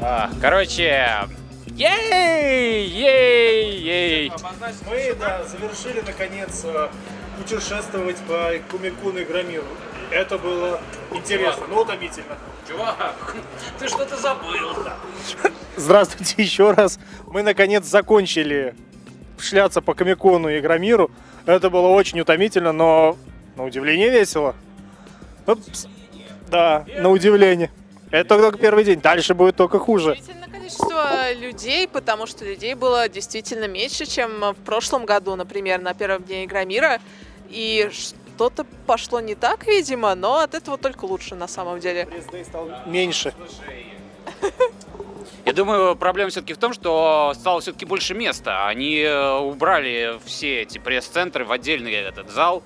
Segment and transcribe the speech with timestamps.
[0.00, 1.28] А, короче,
[1.66, 4.32] ей, ей, ей.
[4.86, 6.88] Мы да, завершили наконец э,
[7.38, 9.64] путешествовать по Кумикуну и Громиру.
[10.10, 10.80] Это было
[11.12, 12.36] интересно, но утомительно.
[12.68, 13.36] Чувак,
[13.78, 14.76] ты что-то забыл.
[15.76, 16.98] Здравствуйте еще раз.
[17.26, 18.74] Мы наконец закончили
[19.38, 21.10] шляться по Комикону и Громиру.
[21.46, 23.16] Это было очень утомительно, но
[23.56, 24.54] на удивление весело.
[25.46, 25.86] Упс.
[26.50, 27.70] Да, на удивление.
[28.14, 30.12] Это только первый день, дальше будет только хуже.
[30.12, 35.94] Удивительное количество людей, потому что людей было действительно меньше, чем в прошлом году, например, на
[35.94, 37.00] первом дне Игромира.
[37.50, 42.08] И что-то пошло не так, видимо, но от этого только лучше на самом деле.
[42.48, 43.34] стал меньше.
[45.44, 48.68] Я думаю, проблема все-таки в том, что стало все-таки больше места.
[48.68, 52.62] Они э, убрали все эти пресс-центры в отдельный этот зал.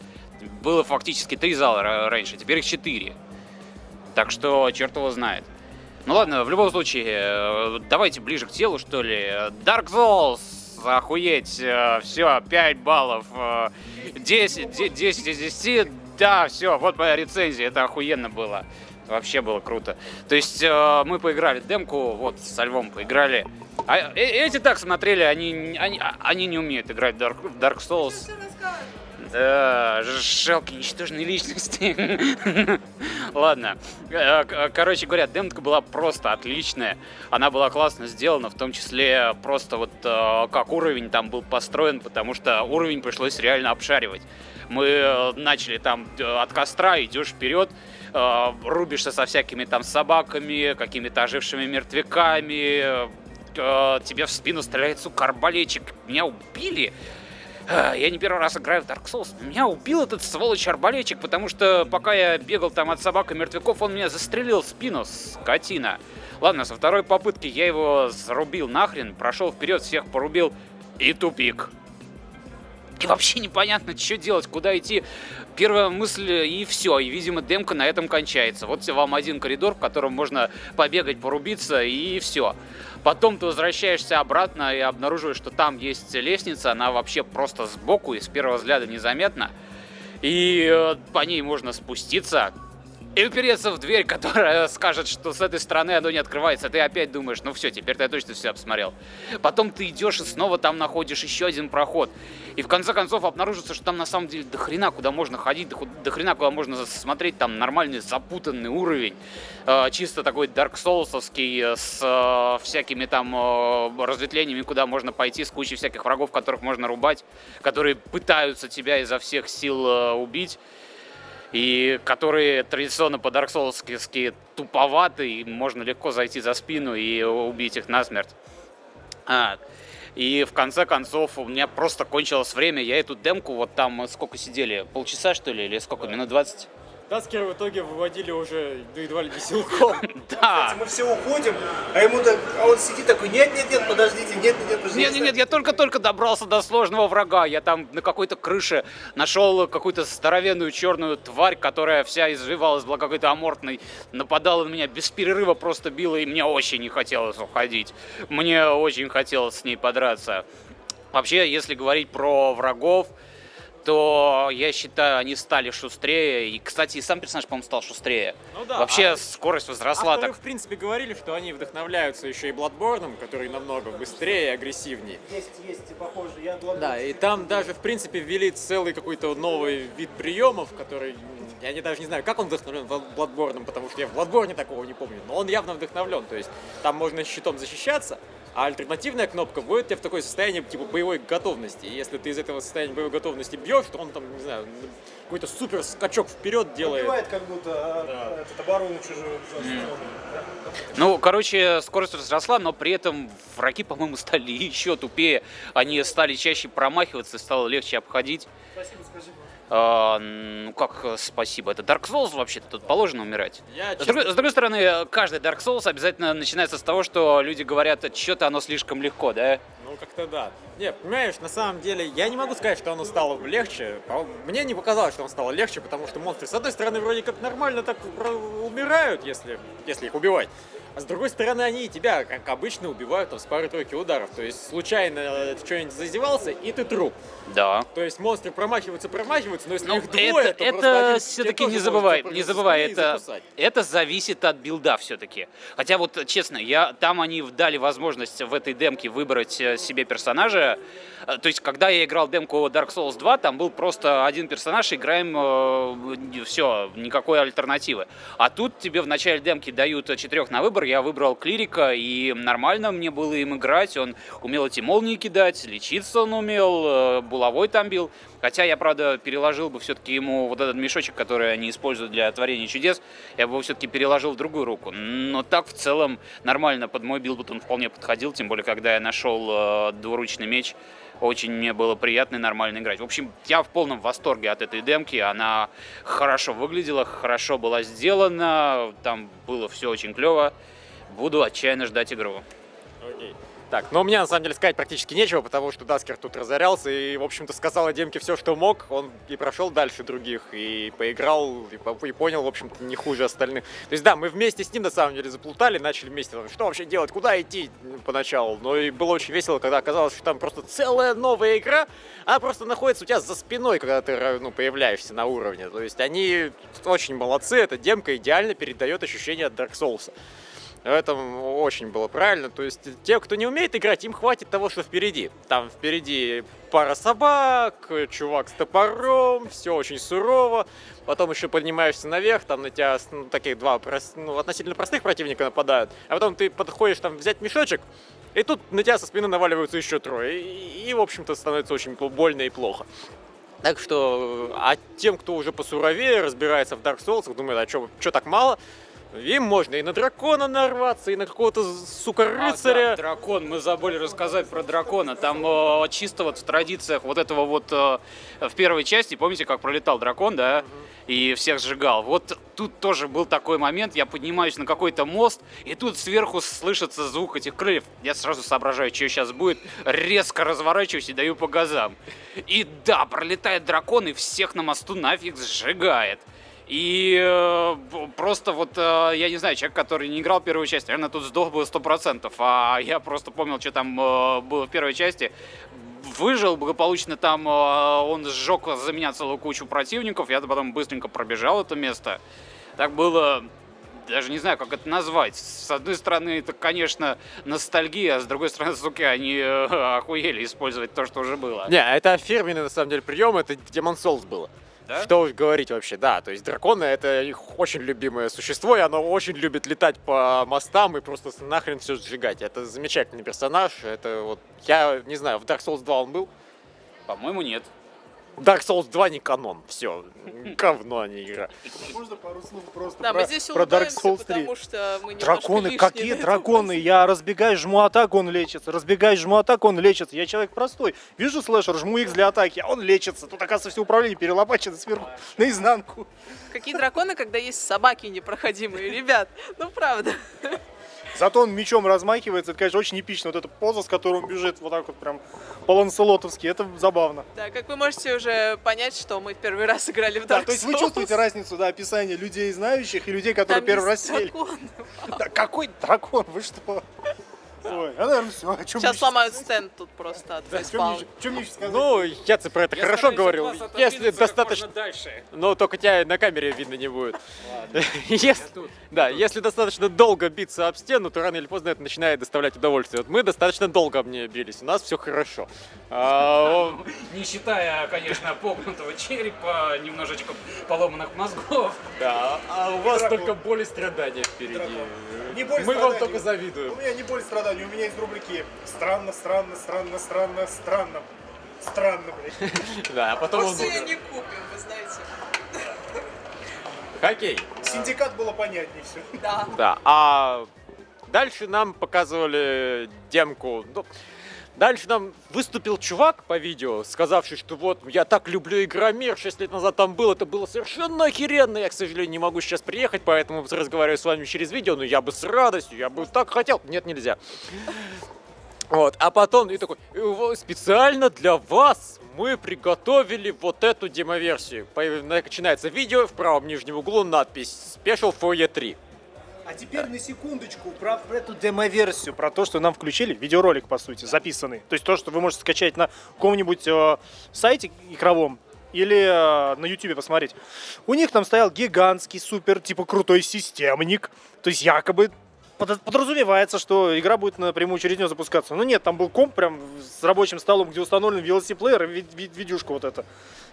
[0.62, 3.14] Было фактически три зала ра- раньше, теперь их четыре.
[4.18, 5.44] Так что черт его знает.
[6.04, 9.30] Ну ладно, в любом случае, э, давайте ближе к делу, что ли.
[9.64, 10.40] Dark Souls,
[10.84, 13.68] охуеть, все, 5 баллов, э,
[14.16, 15.88] 10, де- 10 из 10,
[16.18, 18.66] да, все, вот моя рецензия, это охуенно было.
[19.06, 19.96] Вообще было круто.
[20.28, 23.46] То есть э, мы поиграли демку, вот со львом поиграли.
[23.86, 27.76] А э- эти так смотрели, они, они, они не умеют играть в Dark, в Dark
[27.76, 28.28] Souls.
[29.32, 31.94] Да, жалкие ничтожные личности.
[33.34, 33.76] Ладно.
[34.10, 36.96] Э, к- Короче говоря, демка была просто отличная.
[37.30, 42.00] Она была классно сделана, в том числе просто вот э, как уровень там был построен,
[42.00, 44.22] потому что уровень пришлось реально обшаривать.
[44.68, 47.70] Мы э, начали там э, от костра, идешь вперед,
[48.14, 53.06] э, рубишься со всякими там собаками, какими-то ожившими мертвяками,
[53.56, 55.82] э, тебе в спину стреляет, сука, арбалетчик.
[56.06, 56.92] Меня убили.
[57.70, 59.28] А, Я не первый раз играю в Dark Souls.
[59.42, 63.82] Меня убил этот сволочь арбалетчик, потому что пока я бегал там от собак и мертвяков,
[63.82, 65.98] он меня застрелил в спину, скотина.
[66.40, 70.52] Ладно, со второй попытки я его зарубил нахрен, прошел вперед, всех порубил
[70.98, 71.68] и тупик.
[73.00, 75.04] И вообще непонятно, что делать, куда идти.
[75.54, 76.98] Первая мысль и все.
[76.98, 78.66] И, видимо, демка на этом кончается.
[78.66, 82.56] Вот вам один коридор, в котором можно побегать, порубиться и все.
[83.08, 86.72] Потом ты возвращаешься обратно и обнаруживаешь, что там есть лестница.
[86.72, 89.50] Она вообще просто сбоку и с первого взгляда незаметна.
[90.20, 92.52] И э, по ней можно спуститься
[93.18, 96.70] и упереться в дверь, которая скажет, что с этой стороны оно не открывается.
[96.70, 98.94] Ты опять думаешь, ну все, теперь я точно все обсмотрел.
[99.42, 102.10] Потом ты идешь и снова там находишь еще один проход.
[102.54, 105.68] И в конце концов обнаружится, что там на самом деле до хрена куда можно ходить,
[105.68, 109.16] до, хрена куда можно смотреть, там нормальный запутанный уровень.
[109.66, 115.44] Э, чисто такой Dark Soulsовский, э, с э, всякими там э, разветвлениями, куда можно пойти,
[115.44, 117.24] с кучей всяких врагов, которых можно рубать,
[117.62, 119.84] которые пытаются тебя изо всех сил
[120.20, 120.60] убить
[121.52, 127.76] и которые традиционно по Dark Souls туповаты, и можно легко зайти за спину и убить
[127.76, 128.30] их насмерть.
[129.26, 129.58] А,
[130.14, 134.08] и в конце концов у меня просто кончилось время, я эту демку вот там мы
[134.08, 136.68] сколько сидели, полчаса что ли, или сколько, минут 20?
[137.08, 139.96] Таскера в итоге выводили уже да едва ли не силком.
[140.40, 140.74] Да!
[140.78, 141.54] Мы все уходим,
[141.94, 145.00] а ему так, а он сидит такой, нет, нет, нет, подождите, нет, нет, нет, подождите.
[145.00, 147.46] Нет, нет, нет, я только-только добрался до сложного врага.
[147.46, 153.30] Я там на какой-то крыше нашел какую-то здоровенную черную тварь, которая вся извивалась, была какой-то
[153.30, 153.80] амортной,
[154.12, 157.94] нападала на меня без перерыва, просто била, и мне очень не хотелось уходить.
[158.28, 160.44] Мне очень хотелось с ней подраться.
[161.12, 163.08] Вообще, если говорить про врагов,
[163.84, 166.50] то я считаю, они стали шустрее.
[166.50, 168.34] И, кстати, и сам персонаж, по-моему, стал шустрее.
[168.54, 170.40] Ну да, Вообще, а- скорость возросла Авторы, так.
[170.40, 175.18] в принципе, говорили, что они вдохновляются еще и Bloodborne, который намного быстрее и агрессивнее.
[175.30, 180.10] Есть, есть, похоже, я Да, и там даже, в принципе, ввели целый какой-то новый вид
[180.18, 181.16] приемов, который,
[181.62, 184.84] я не, даже не знаю, как он вдохновлен Bloodborne, потому что я в Bloodborne такого
[184.84, 186.50] не помню, но он явно вдохновлен, то есть
[186.82, 188.18] там можно щитом защищаться,
[188.58, 191.86] а альтернативная кнопка вводит тебя в такое состояние типа боевой готовности.
[191.86, 194.66] И если ты из этого состояния боевой готовности бьешь, то он там, не знаю,
[195.26, 197.04] какой-то супер скачок вперед делает.
[197.04, 199.38] Убивает как будто а, этот, оборону чужую.
[200.96, 205.44] Ну, короче, скорость возросла, но при этом враги, по-моему, стали еще тупее.
[205.72, 208.48] Они стали чаще промахиваться, стало легче обходить.
[208.74, 209.37] Спасибо, скажи.
[209.70, 213.62] А, ну как э, спасибо, это Dark Souls вообще-то, тут положено умирать.
[213.76, 217.62] Я, С другой, с другой стороны, каждый Dark Souls обязательно начинается с того, что люди
[217.62, 219.58] говорят, что-то оно слишком легко, да?
[219.84, 220.50] Ну, как-то да.
[220.78, 224.00] Не, понимаешь, на самом деле, я не могу сказать, что оно стало легче.
[224.46, 227.40] Мне не показалось, что оно стало легче, потому что монстры, с одной стороны, вроде как
[227.42, 230.48] нормально так про- умирают, если, если их убивать.
[230.98, 234.30] А с другой стороны, они тебя, как обычно, убивают там, с пары-тройки ударов.
[234.34, 237.14] То есть случайно э, ты что-нибудь зазевался, и ты труп.
[237.54, 237.84] Да.
[237.94, 241.78] То есть монстры промахиваются, промахиваются, но если Ну, их двое, это, то это все-таки не
[241.78, 243.20] забывай, не забывай, это,
[243.56, 245.46] это зависит от билда все-таки.
[245.76, 250.80] Хотя вот честно, я там они дали возможность в этой демке выбрать э, себе персонажа.
[251.28, 254.92] Э, То есть, когда я играл демку Dark Souls 2, там был просто один персонаж,
[254.92, 258.08] играем все, никакой альтернативы.
[258.36, 260.87] А тут тебе в начале демки дают четырех на выбор.
[260.88, 263.98] Я выбрал клирика, и нормально мне было им играть.
[263.98, 268.10] Он умел эти молнии кидать, лечиться он умел, э, булавой там бил.
[268.40, 272.66] Хотя я, правда, переложил бы все-таки ему вот этот мешочек, который они используют для творения
[272.66, 273.02] чудес,
[273.36, 274.90] я бы его все-таки переложил в другую руку.
[274.90, 279.00] Но так в целом нормально под мой build он вполне подходил, тем более, когда я
[279.00, 280.74] нашел э, двуручный меч,
[281.20, 283.00] очень мне было приятно и нормально играть.
[283.00, 285.16] В общем, я в полном восторге от этой демки.
[285.16, 285.68] Она
[286.04, 290.54] хорошо выглядела, хорошо была сделана, там было все очень клево.
[291.18, 292.44] Буду отчаянно ждать игру.
[293.02, 293.34] Окей.
[293.70, 297.18] Так, но мне на самом деле сказать практически нечего, потому что Даскер тут разорялся и,
[297.18, 298.86] в общем-то, сказал о демке все, что мог.
[298.88, 303.64] Он и прошел дальше других, и поиграл, и, и понял, в общем-то, не хуже остальных.
[303.64, 306.64] То есть, да, мы вместе с ним, на самом деле, заплутали, начали вместе, там, что
[306.64, 308.58] вообще делать, куда идти ну, поначалу.
[308.62, 311.88] Но и было очень весело, когда оказалось, что там просто целая новая игра,
[312.24, 315.68] она просто находится у тебя за спиной, когда ты ну, появляешься на уровне.
[315.68, 316.52] То есть, они
[316.86, 320.10] очень молодцы, эта демка идеально передает ощущение от Dark Souls.
[320.84, 322.50] Этом очень было правильно.
[322.50, 325.30] То есть те, кто не умеет играть, им хватит того, что впереди.
[325.48, 330.66] Там впереди пара собак, чувак с топором, все очень сурово.
[331.06, 333.80] Потом еще поднимаешься наверх, там на тебя ну, таких два
[334.16, 335.90] ну, относительно простых противника нападают.
[336.08, 337.80] А потом ты подходишь там взять мешочек,
[338.34, 340.40] и тут на тебя со спины наваливаются еще трое.
[340.40, 342.86] И, и, в общем-то, становится очень больно и плохо.
[343.62, 348.24] Так что, а тем, кто уже посуровее, разбирается в Dark Souls, думает, а что так
[348.24, 348.58] мало,
[349.14, 352.90] им можно и на дракона нарваться, и на какого-то, сука, А, рыцаря.
[352.90, 355.16] да, дракон, мы забыли рассказать про дракона.
[355.16, 357.98] Там э, чисто вот в традициях вот этого вот э,
[358.40, 360.64] в первой части, помните, как пролетал дракон, да,
[361.06, 362.02] и всех сжигал.
[362.02, 367.08] Вот тут тоже был такой момент, я поднимаюсь на какой-то мост, и тут сверху слышится
[367.08, 367.84] звук этих крыльев.
[368.02, 371.96] Я сразу соображаю, что сейчас будет, резко разворачиваюсь и даю по газам.
[372.46, 376.20] И да, пролетает дракон и всех на мосту нафиг сжигает.
[376.68, 377.76] И э,
[378.16, 381.50] просто вот, э, я не знаю, человек, который не играл первую часть, наверное, тут сдох
[381.50, 382.30] бы 100%.
[382.38, 385.32] А я просто помнил, что там э, было в первой части.
[386.18, 390.28] Выжил благополучно там, э, он сжег за меня целую кучу противников.
[390.28, 392.20] Я потом быстренько пробежал это место.
[392.76, 393.44] Так было
[394.08, 395.36] даже не знаю, как это назвать.
[395.36, 399.66] С одной стороны, это, конечно, ностальгия, а с другой стороны, сука, они э,
[399.96, 401.66] охуели использовать то, что уже было.
[401.70, 404.50] Не, это фирменный, на самом деле, прием, это Demon Souls было.
[404.88, 405.02] Да?
[405.02, 406.22] Что уж говорить вообще, да.
[406.22, 410.96] То есть драконы это их очень любимое существо, и оно очень любит летать по мостам
[410.96, 412.40] и просто нахрен все сжигать.
[412.40, 413.84] Это замечательный персонаж.
[413.84, 416.28] Это вот, я не знаю, в Dark Souls 2 он был.
[417.06, 417.62] По-моему, нет.
[418.40, 419.62] Dark Souls 2 не канон.
[419.66, 420.04] Все.
[420.56, 421.48] Говно, а не игра.
[421.92, 424.26] Можно пару слов просто Да, про, мы здесь про Dark Souls 3?
[424.26, 426.72] потому что мы Драконы, какие драконы?
[426.72, 428.72] Я разбегаю, жму атаку, он лечится.
[428.72, 430.16] Разбегаю, жму атаку, он лечится.
[430.16, 430.94] Я человек простой.
[431.16, 433.26] Вижу слэшер, жму X для атаки, а он лечится.
[433.26, 436.06] Тут, оказывается, все управление перелопачено сверху наизнанку.
[436.52, 439.28] Какие драконы, когда есть собаки непроходимые, ребят?
[439.58, 440.12] Ну правда.
[441.18, 442.52] Зато он мечом размахивается.
[442.52, 443.30] Это, конечно, очень эпично.
[443.30, 445.20] Вот эта поза, с которой он бежит вот так вот прям
[445.66, 446.46] по-ланселотовски.
[446.46, 447.24] Это забавно.
[447.36, 450.42] Да, как вы можете уже понять, что мы в первый раз играли в Dark Да,
[450.42, 450.78] то есть вы Souls.
[450.78, 454.32] чувствуете разницу, да, описания людей знающих и людей, которые Там первый раз сели.
[455.18, 456.82] Да какой дракон, вы что?
[457.70, 458.50] Ой, а наверное, все.
[458.50, 460.96] О чем Сейчас сломают стенд тут просто от Что фейспалма.
[460.96, 461.72] мне, чё мне сказать?
[461.72, 463.52] Ну, я про это хорошо говорил.
[463.76, 464.68] Если достаточно...
[464.68, 465.22] дальше.
[465.32, 467.16] Но только тебя на камере видно не будет.
[468.08, 468.44] Если,
[468.90, 473.02] да, если достаточно долго биться об стену, то рано или поздно это начинает доставлять удовольствие.
[473.02, 475.48] Вот мы достаточно долго об нее бились, у нас все хорошо.
[475.90, 476.72] А,
[477.14, 480.32] Не считая, конечно, погнутого черепа, немножечко
[480.66, 481.74] поломанных мозгов.
[482.00, 484.54] да, а у вас только боль и страдания впереди.
[484.54, 484.88] дракон.
[485.34, 485.98] Не боль, Мы вам страдания.
[485.98, 486.78] только У завидуем.
[486.78, 487.22] меня не боль
[487.58, 491.02] страданий, у меня есть рубрики странно, странно, странно, странно, странно.
[491.60, 492.52] Странно, блядь.
[492.94, 493.46] Да, а потом он...
[493.46, 495.00] Просто ее не купим, вы знаете.
[497.02, 497.38] Окей.
[497.62, 499.00] Синдикат было понятнее все.
[499.20, 499.46] Да.
[499.56, 500.46] Да, а
[501.08, 503.64] дальше нам показывали демку.
[503.74, 503.84] Ну,
[504.58, 509.52] Дальше нам выступил чувак по видео, сказавший, что вот я так люблю Игромир, 6 лет
[509.52, 511.58] назад там был, это было совершенно охеренно.
[511.58, 515.00] Я, к сожалению, не могу сейчас приехать, поэтому разговариваю с вами через видео, но я
[515.00, 516.60] бы с радостью, я бы так хотел.
[516.64, 517.18] Нет, нельзя.
[518.68, 524.66] Вот, а потом и такой, «И вот специально для вас мы приготовили вот эту демоверсию.
[525.04, 528.76] Начинается видео, в правом нижнем углу надпись Special for E3.
[529.48, 534.04] А теперь на секундочку про, эту демо-версию, про то, что нам включили, видеоролик, по сути,
[534.04, 534.60] записанный.
[534.68, 536.96] То есть то, что вы можете скачать на каком-нибудь э,
[537.32, 538.38] сайте игровом
[538.74, 540.34] или э, на YouTube посмотреть.
[540.86, 544.10] У них там стоял гигантский, супер, типа, крутой системник.
[544.42, 545.10] То есть якобы
[545.56, 548.54] под- подразумевается, что игра будет напрямую через нее запускаться.
[548.54, 552.30] Но нет, там был комп прям с рабочим столом, где установлен VLC-плеер и ви- ви-
[552.34, 553.06] видюшка вот эта.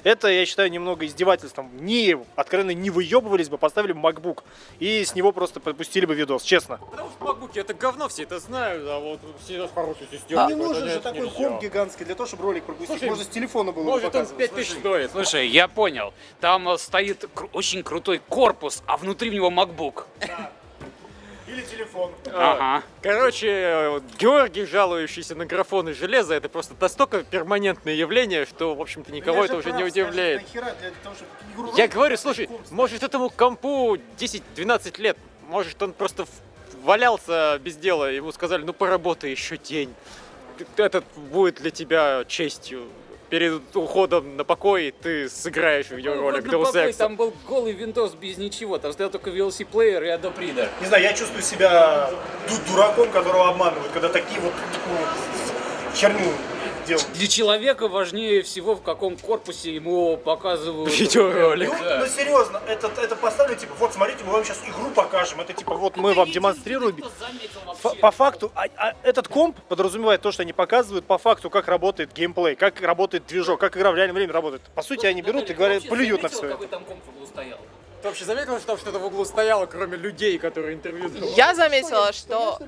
[0.05, 1.71] Это, я считаю, немного издевательством.
[1.77, 4.43] Не, откровенно, не выебывались бы, поставили бы MacBook
[4.77, 6.77] и с него просто подпустили бы видос, честно.
[6.91, 10.47] Потому что макбуки это говно, все это знают, а вот все это хорошая Ну, система.
[10.47, 12.99] не нужен же такой комп гигантский для того, чтобы ролик пропустить.
[12.99, 14.51] Слушай, Можно с телефона было бы Может он показывать.
[14.51, 15.11] 5000 стоит.
[15.11, 16.13] Слушай, я понял.
[16.39, 20.03] Там э, стоит очень крутой корпус, а внутри в него MacBook.
[21.47, 22.11] Или телефон.
[22.33, 22.83] Ага.
[23.01, 28.73] Короче, э, вот Георгий, жалующийся на графон и железо, это просто настолько перманентное явление, что,
[28.73, 30.43] в общем-то, никого это уже не удивляет.
[31.77, 36.25] Я говорю, слушай, может этому компу 10-12 лет, может он просто
[36.83, 39.93] валялся без дела, ему сказали, ну поработай еще день.
[40.77, 42.87] Это будет для тебя честью.
[43.29, 46.93] Перед уходом на покой ты сыграешь видеоролик Deus Ex.
[46.95, 48.77] Там был голый Windows без ничего.
[48.77, 50.69] Там стоял только VLC-плеер и Adobe Reader.
[50.81, 52.11] Не знаю, я чувствую себя
[52.47, 54.53] ду- дураком, которого обманывают, когда такие вот
[55.95, 56.31] херню
[56.85, 57.07] делают.
[57.13, 61.69] Для человека важнее всего, в каком корпусе ему показывают Видеоролик.
[61.69, 61.99] Ну, Да.
[61.99, 65.41] ну, серьезно, это, это поставили, типа, вот смотрите, мы вам сейчас игру покажем.
[65.41, 66.95] Это типа, вот мы вам демонстрируем.
[67.83, 71.67] Ф- По факту, а- а этот комп подразумевает то, что они показывают по факту, как
[71.67, 74.61] работает геймплей, как работает движок, как игра в реальном времени работает.
[74.75, 76.49] По сути, они берут и говорят, плюют на все.
[76.49, 77.57] Какой там комп в углу стоял?
[78.05, 81.31] Ты вообще заметил, что там что-то в углу стояло, кроме людей, которые интервью давали?
[81.31, 82.59] Я заметила, что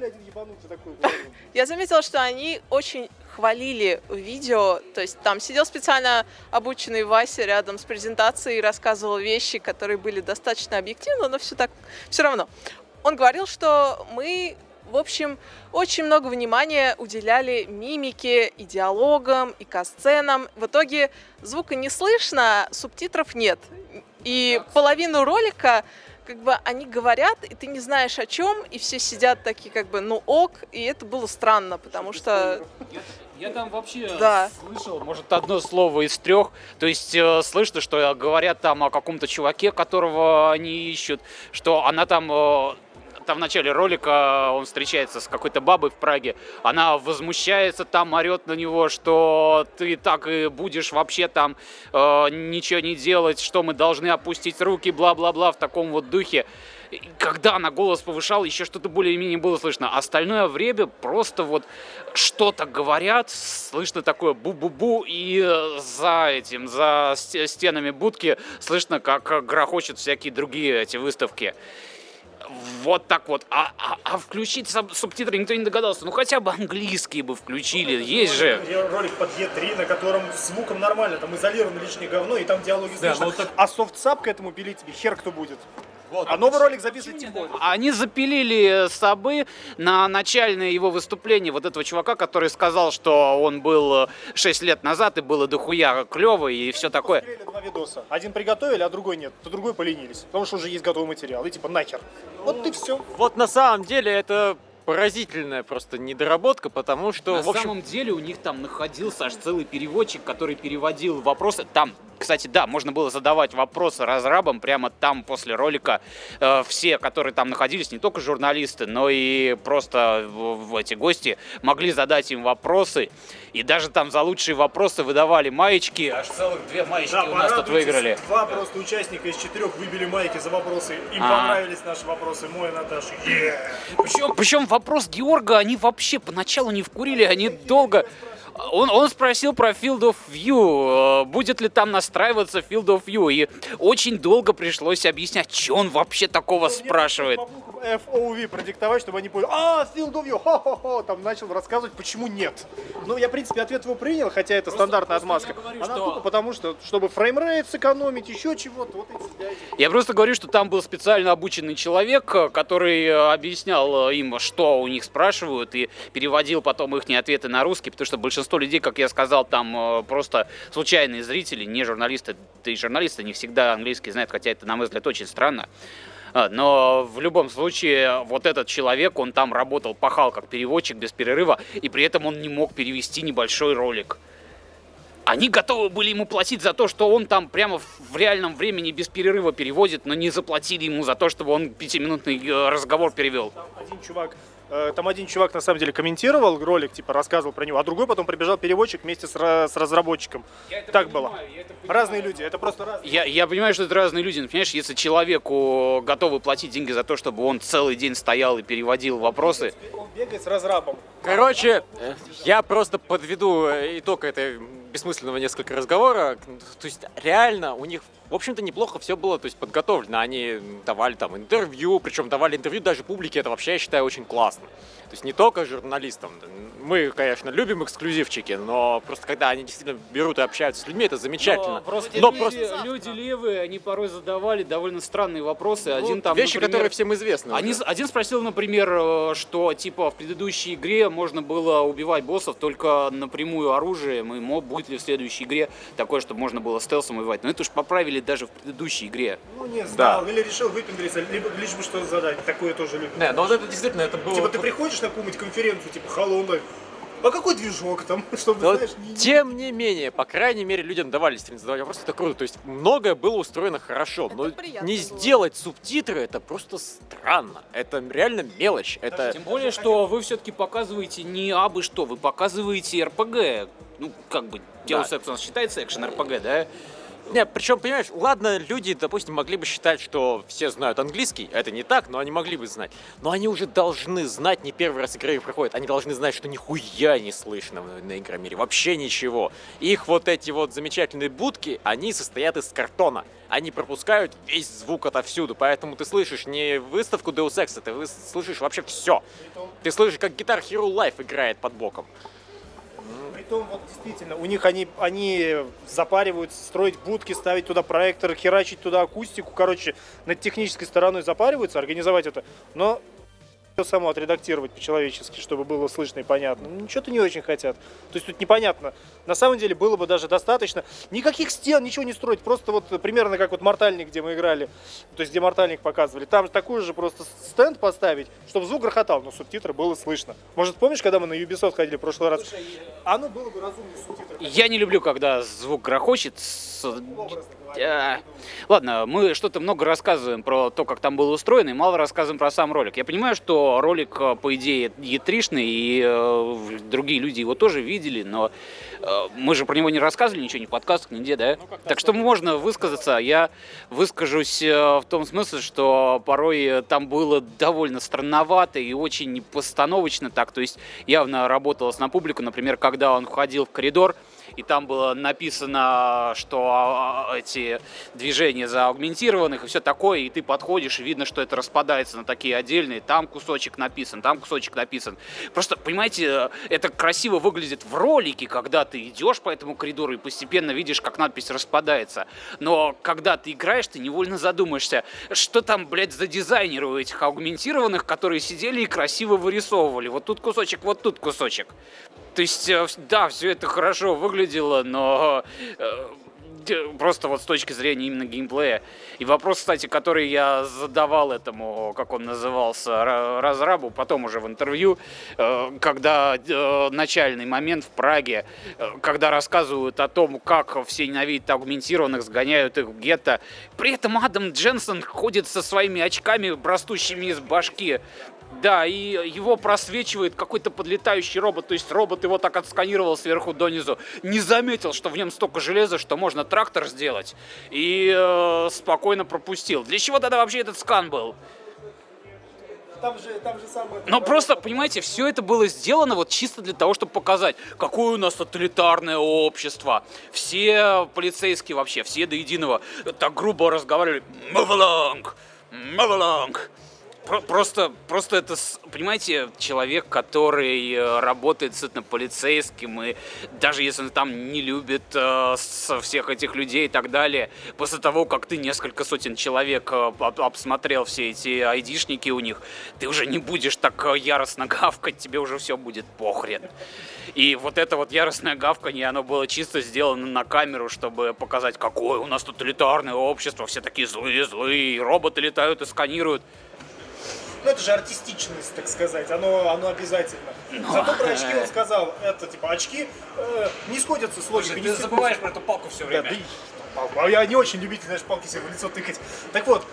[1.53, 7.77] я заметила, что они очень хвалили видео, то есть там сидел специально обученный Вася рядом
[7.77, 11.69] с презентацией и рассказывал вещи, которые были достаточно объективны, но все так,
[12.09, 12.49] все равно.
[13.03, 14.57] Он говорил, что мы,
[14.89, 15.37] в общем,
[15.71, 20.47] очень много внимания уделяли мимике и диалогам, и касценам.
[20.55, 21.11] В итоге
[21.43, 23.59] звука не слышно, субтитров нет.
[24.27, 25.85] И половину ролика
[26.25, 29.87] как бы они говорят, и ты не знаешь о чем, и все сидят такие как
[29.87, 32.99] бы, ну ок, и это было странно, потому что Я,
[33.39, 34.49] я там вообще Да.
[34.59, 36.51] слышал, может, одно слово из трех.
[36.79, 41.21] То есть э, слышно, что говорят там о каком-то чуваке, которого они ищут,
[41.53, 42.29] что она там...
[42.29, 42.75] э,
[43.27, 48.47] там в начале ролика он встречается с какой-то бабой в Праге, она возмущается там, орет
[48.47, 51.55] на него, что ты так и будешь вообще там
[51.93, 51.97] э,
[52.31, 56.45] ничего не делать, что мы должны опустить руки, бла-бла-бла, в таком вот духе.
[56.89, 59.89] И Когда она голос повышала, еще что-то более-менее было слышно.
[59.97, 61.65] Остальное время просто вот
[62.13, 69.29] что-то говорят, слышно такое бу-бу-бу, и э, за этим, за сте- стенами будки слышно, как
[69.31, 71.53] э, грохочут всякие другие эти выставки.
[72.83, 73.45] Вот так вот.
[73.49, 76.05] А, а- а включить суб- субтитры никто не догадался.
[76.05, 78.01] Ну хотя бы английские бы включили.
[78.03, 78.61] Есть же.
[78.91, 83.15] Ролик под E3, на котором звуком нормально, там изолировано лишнее говно, и там диалоги Да,
[83.15, 83.25] слышно.
[83.25, 85.59] ну так- А softsub к этому пилить тебе хер кто будет.
[86.11, 86.27] Вот.
[86.29, 87.49] А новый ролик записывать тем более.
[87.59, 89.45] Они запилили Сабы
[89.77, 95.17] на начальное его выступление вот этого чувака, который сказал, что он был 6 лет назад
[95.17, 97.23] и было дохуя клево и все такое.
[97.43, 98.05] Два видоса.
[98.09, 99.33] Один приготовили, а другой нет.
[99.43, 100.19] То другой поленились.
[100.19, 101.45] Потому что уже есть готовый материал.
[101.45, 101.99] И типа нахер.
[102.43, 102.99] Вот и все.
[103.17, 104.57] Вот на самом деле это
[104.87, 109.65] поразительная просто недоработка, потому что, На общем, самом деле у них там находился аж целый
[109.65, 111.67] переводчик, который переводил вопросы.
[111.73, 115.99] Там, кстати, да, можно было задавать вопросы разрабам прямо там после ролика.
[116.39, 121.37] Э, все, которые там находились, не только журналисты, но и просто в, в эти гости
[121.61, 123.09] могли задать им вопросы.
[123.57, 126.13] И даже там за лучшие вопросы выдавали маечки.
[126.15, 128.15] Аж целых две маечки у нас тут выиграли.
[128.27, 130.93] Два просто участника из четырех выбили майки за вопросы.
[131.11, 131.27] Им А.
[131.27, 132.47] понравились наши вопросы.
[132.49, 133.15] Мой Наташа.
[133.25, 133.59] Е.
[133.97, 138.05] Причем, причем вопрос Георга они вообще поначалу не вкурили, они долго...
[138.71, 143.31] Он, он спросил про Field of View, э, будет ли там настраиваться Field of View,
[143.31, 143.47] и
[143.77, 147.39] очень долго пришлось объяснять, что он вообще такого спрашивает.
[147.79, 152.65] FOV продиктовать, чтобы они поняли, а, Field of View, хо-хо-хо, там начал рассказывать, почему нет.
[153.05, 155.53] Ну, я, в принципе, ответ его принял, хотя это стандартная просто отмазка.
[155.53, 159.57] говорю, Она что- тупо потому, что, чтобы фреймрейт сэкономить, еще чего-то, вот эти связи.
[159.77, 164.39] Я просто говорю, что там был специально обученный человек, э, который э, объяснял э, им,
[164.39, 168.79] что у них спрашивают, и переводил потом их ответы на русский, потому что большинство людей,
[168.79, 174.11] как я сказал, там просто случайные зрители, не журналисты, да и журналисты не всегда английский
[174.11, 175.67] знают, хотя это, на мой взгляд, очень странно.
[176.37, 181.11] А, Но в любом случае, вот этот человек, он там работал, пахал как переводчик без
[181.11, 184.19] перерыва, и при этом он не мог перевести небольшой ролик.
[185.25, 189.07] Они готовы были ему платить за то, что он там прямо в реальном времени без
[189.07, 193.51] перерыва переводит, но не заплатили ему за то, чтобы он пятиминутный э, разговор перевел.
[193.75, 194.56] Один чувак, э,
[194.95, 198.25] там один чувак на самом деле комментировал ролик, типа рассказывал про него, а другой потом
[198.25, 200.43] прибежал переводчик вместе с, с разработчиком.
[200.91, 201.33] Так было.
[201.87, 203.11] Разные люди, это просто разные.
[203.11, 207.03] Я, я понимаю, что это разные люди, но понимаешь, если человеку готовы платить деньги за
[207.03, 210.97] то, чтобы он целый день стоял и переводил вопросы, Он бегает с разрабом.
[211.23, 212.13] Короче, э,
[212.45, 214.59] я просто подведу э, итог этой
[214.91, 216.37] бессмысленного несколько разговора.
[216.79, 220.19] То есть реально у них, в общем-то, неплохо все было то есть, подготовлено.
[220.19, 224.65] Они давали там интервью, причем давали интервью даже публике, это вообще, я считаю, очень классно.
[225.09, 226.31] То есть не только журналистам.
[226.83, 231.17] Мы, конечно, любим эксклюзивчики, но просто когда они действительно берут и общаются с людьми, это
[231.17, 231.81] замечательно.
[231.81, 235.89] просто, Но люди, просто- люди левые, они порой задавали довольно странные вопросы.
[235.89, 237.51] Ну, Один там, вещи, например, которые всем известны.
[237.53, 237.83] Они, уже.
[237.83, 243.71] один спросил, например, э, что типа в предыдущей игре можно было убивать боссов только напрямую
[243.73, 247.43] оружием, и мо- будет ли в следующей игре такое, чтобы можно было стелсом убивать.
[247.43, 249.39] Но это уж поправили даже в предыдущей игре.
[249.57, 252.43] Ну не знал, или решил выпендриться, либо лишь бы что-то задать.
[252.45, 253.17] Такое тоже любят.
[253.17, 254.35] Не, ну вот это действительно, это было...
[254.35, 256.61] Типа ты приходишь на какую-нибудь конференцию, типа Life,
[257.23, 261.09] а какой движок там, чтобы, Но знаешь, не- тем не менее, по крайней мере, людям
[261.09, 262.35] давали действительно задавать вопросы, это круто.
[262.35, 264.51] То есть многое было устроено хорошо, Это но не
[264.81, 264.95] было.
[264.97, 267.63] сделать субтитры это просто странно.
[267.73, 268.99] Это реально мелочь.
[269.01, 273.69] Это Тем более, что вы все-таки показываете не абы что, вы показываете РПГ.
[273.99, 276.67] Ну, как бы, Deus Ex у нас считается экшен РПГ, да?
[277.31, 281.83] Не, причем, понимаешь, ладно, люди, допустим, могли бы считать, что все знают английский, это не
[281.83, 282.91] так, но они могли бы знать.
[283.21, 287.19] Но они уже должны знать, не первый раз игры проходят, они должны знать, что нихуя
[287.19, 289.51] не слышно на, Игромире, вообще ничего.
[289.79, 293.25] Их вот эти вот замечательные будки, они состоят из картона.
[293.49, 298.59] Они пропускают весь звук отовсюду, поэтому ты слышишь не выставку Deus Ex, ты вы- слышишь
[298.59, 299.23] вообще все.
[299.83, 302.05] Ты слышишь, как Guitar Hero Live играет под боком.
[303.47, 305.55] Притом, вот действительно, у них они, они
[305.87, 309.51] запариваются строить будки, ставить туда проектор, херачить туда акустику.
[309.51, 312.43] Короче, над технической стороной запариваются, организовать это.
[312.75, 313.01] Но
[313.79, 316.67] всё само отредактировать по-человечески, чтобы было слышно и понятно.
[316.67, 317.75] Ну, Ничего-то не очень хотят.
[318.11, 318.91] То есть тут непонятно.
[319.27, 320.83] На самом деле было бы даже достаточно.
[321.11, 322.39] Никаких стен, ничего не строить.
[322.39, 324.67] Просто вот примерно как вот Мортальник, где мы играли.
[325.15, 326.25] То есть где Мортальник показывали.
[326.25, 330.35] Там такой же просто стенд поставить, чтобы звук грохотал, но субтитры было слышно.
[330.55, 332.51] Может, помнишь, когда мы на Ubisoft ходили в прошлый раз?
[333.03, 334.37] Оно было бы разумнее субтитры.
[334.39, 336.33] Я не люблю, когда звук грохочет.
[337.79, 338.21] А,
[338.69, 342.49] Ладно, мы что-то много рассказываем про то, как там было устроено, и мало рассказываем про
[342.49, 342.97] сам ролик.
[342.97, 348.23] Я понимаю, что ролик, э, по идее, етришный, и э, другие люди его тоже видели,
[348.23, 348.51] но
[349.01, 351.57] э, мы же про него не рассказывали ничего, ни в подкастах, нигде, да?
[351.85, 353.17] так что можно высказаться.
[353.17, 353.49] Я
[353.89, 360.51] выскажусь в том смысле, что порой там было довольно странновато и очень непостановочно так.
[360.51, 364.15] То есть явно работалось на публику, например, когда он входил в коридор,
[364.57, 367.79] и там было написано, что а, эти
[368.15, 372.55] движения заагментированных и все такое, и ты подходишь, и видно, что это распадается на такие
[372.55, 375.15] отдельные, там кусочек написан, там кусочек написан.
[375.53, 380.71] Просто, понимаете, это красиво выглядит в ролике, когда ты идешь по этому коридору и постепенно
[380.71, 382.25] видишь, как надпись распадается.
[382.59, 388.05] Но когда ты играешь, ты невольно задумаешься, что там, блядь, за дизайнеры у этих аугментированных,
[388.05, 390.07] которые сидели и красиво вырисовывали.
[390.07, 391.67] Вот тут кусочек, вот тут кусочек.
[392.37, 395.43] То есть, э, да, все это хорошо выглядело, но
[395.79, 396.07] э,
[396.99, 398.83] просто вот с точки зрения именно геймплея.
[399.17, 404.45] И вопрос, кстати, который я задавал этому, как он назывался, ра- разрабу, потом уже в
[404.45, 404.99] интервью,
[405.39, 406.37] э, когда
[406.91, 408.45] начальный момент в Праге,
[409.01, 413.41] когда рассказывают о том, как все ненавидят аугментированных, сгоняют их в гетто.
[413.77, 417.99] При этом Адам Дженсен ходит со своими очками, растущими из башки.
[418.61, 423.99] Да, и его просвечивает какой-то подлетающий робот, то есть робот его так отсканировал сверху донизу,
[424.23, 427.35] не заметил, что в нем столько железа, что можно трактор сделать,
[427.69, 429.83] и э, спокойно пропустил.
[429.83, 431.35] Для чего тогда вообще этот скан был?
[433.01, 434.01] Там же, там же самое...
[434.07, 438.17] Но просто, понимаете, все это было сделано вот чисто для того, чтобы показать, какое у
[438.17, 440.03] нас тоталитарное общество.
[440.31, 442.81] Все полицейские вообще, все до единого
[443.19, 444.23] так грубо разговаривали.
[444.51, 445.27] Move along!
[447.27, 448.55] Просто, просто это,
[448.89, 453.15] понимаете, человек, который э, работает действительно полицейским, и
[453.59, 457.99] даже если он там не любит э, со всех этих людей и так далее, после
[457.99, 462.61] того, как ты несколько сотен человек э, об- обсмотрел все эти айдишники у них,
[462.97, 466.61] ты уже не будешь так э, яростно гавкать, тебе уже все будет похрен.
[467.35, 472.19] И вот это вот яростное гавканье, оно было чисто сделано на камеру, чтобы показать, какое
[472.19, 476.41] у нас тоталитарное общество, все такие злые-злые, роботы летают и сканируют.
[477.63, 480.53] Ну, это же артистичность, так сказать, оно, оно обязательно.
[480.91, 484.81] Зато про очки он сказал, это, типа, очки э, не сходятся с логикой.
[484.81, 485.39] не сходятся.
[485.39, 486.41] про эту палку все Да, да и
[486.97, 487.19] палку.
[487.19, 489.19] А я не очень любитель, знаешь, палки себе в лицо тыкать.
[489.53, 489.85] Так э, вот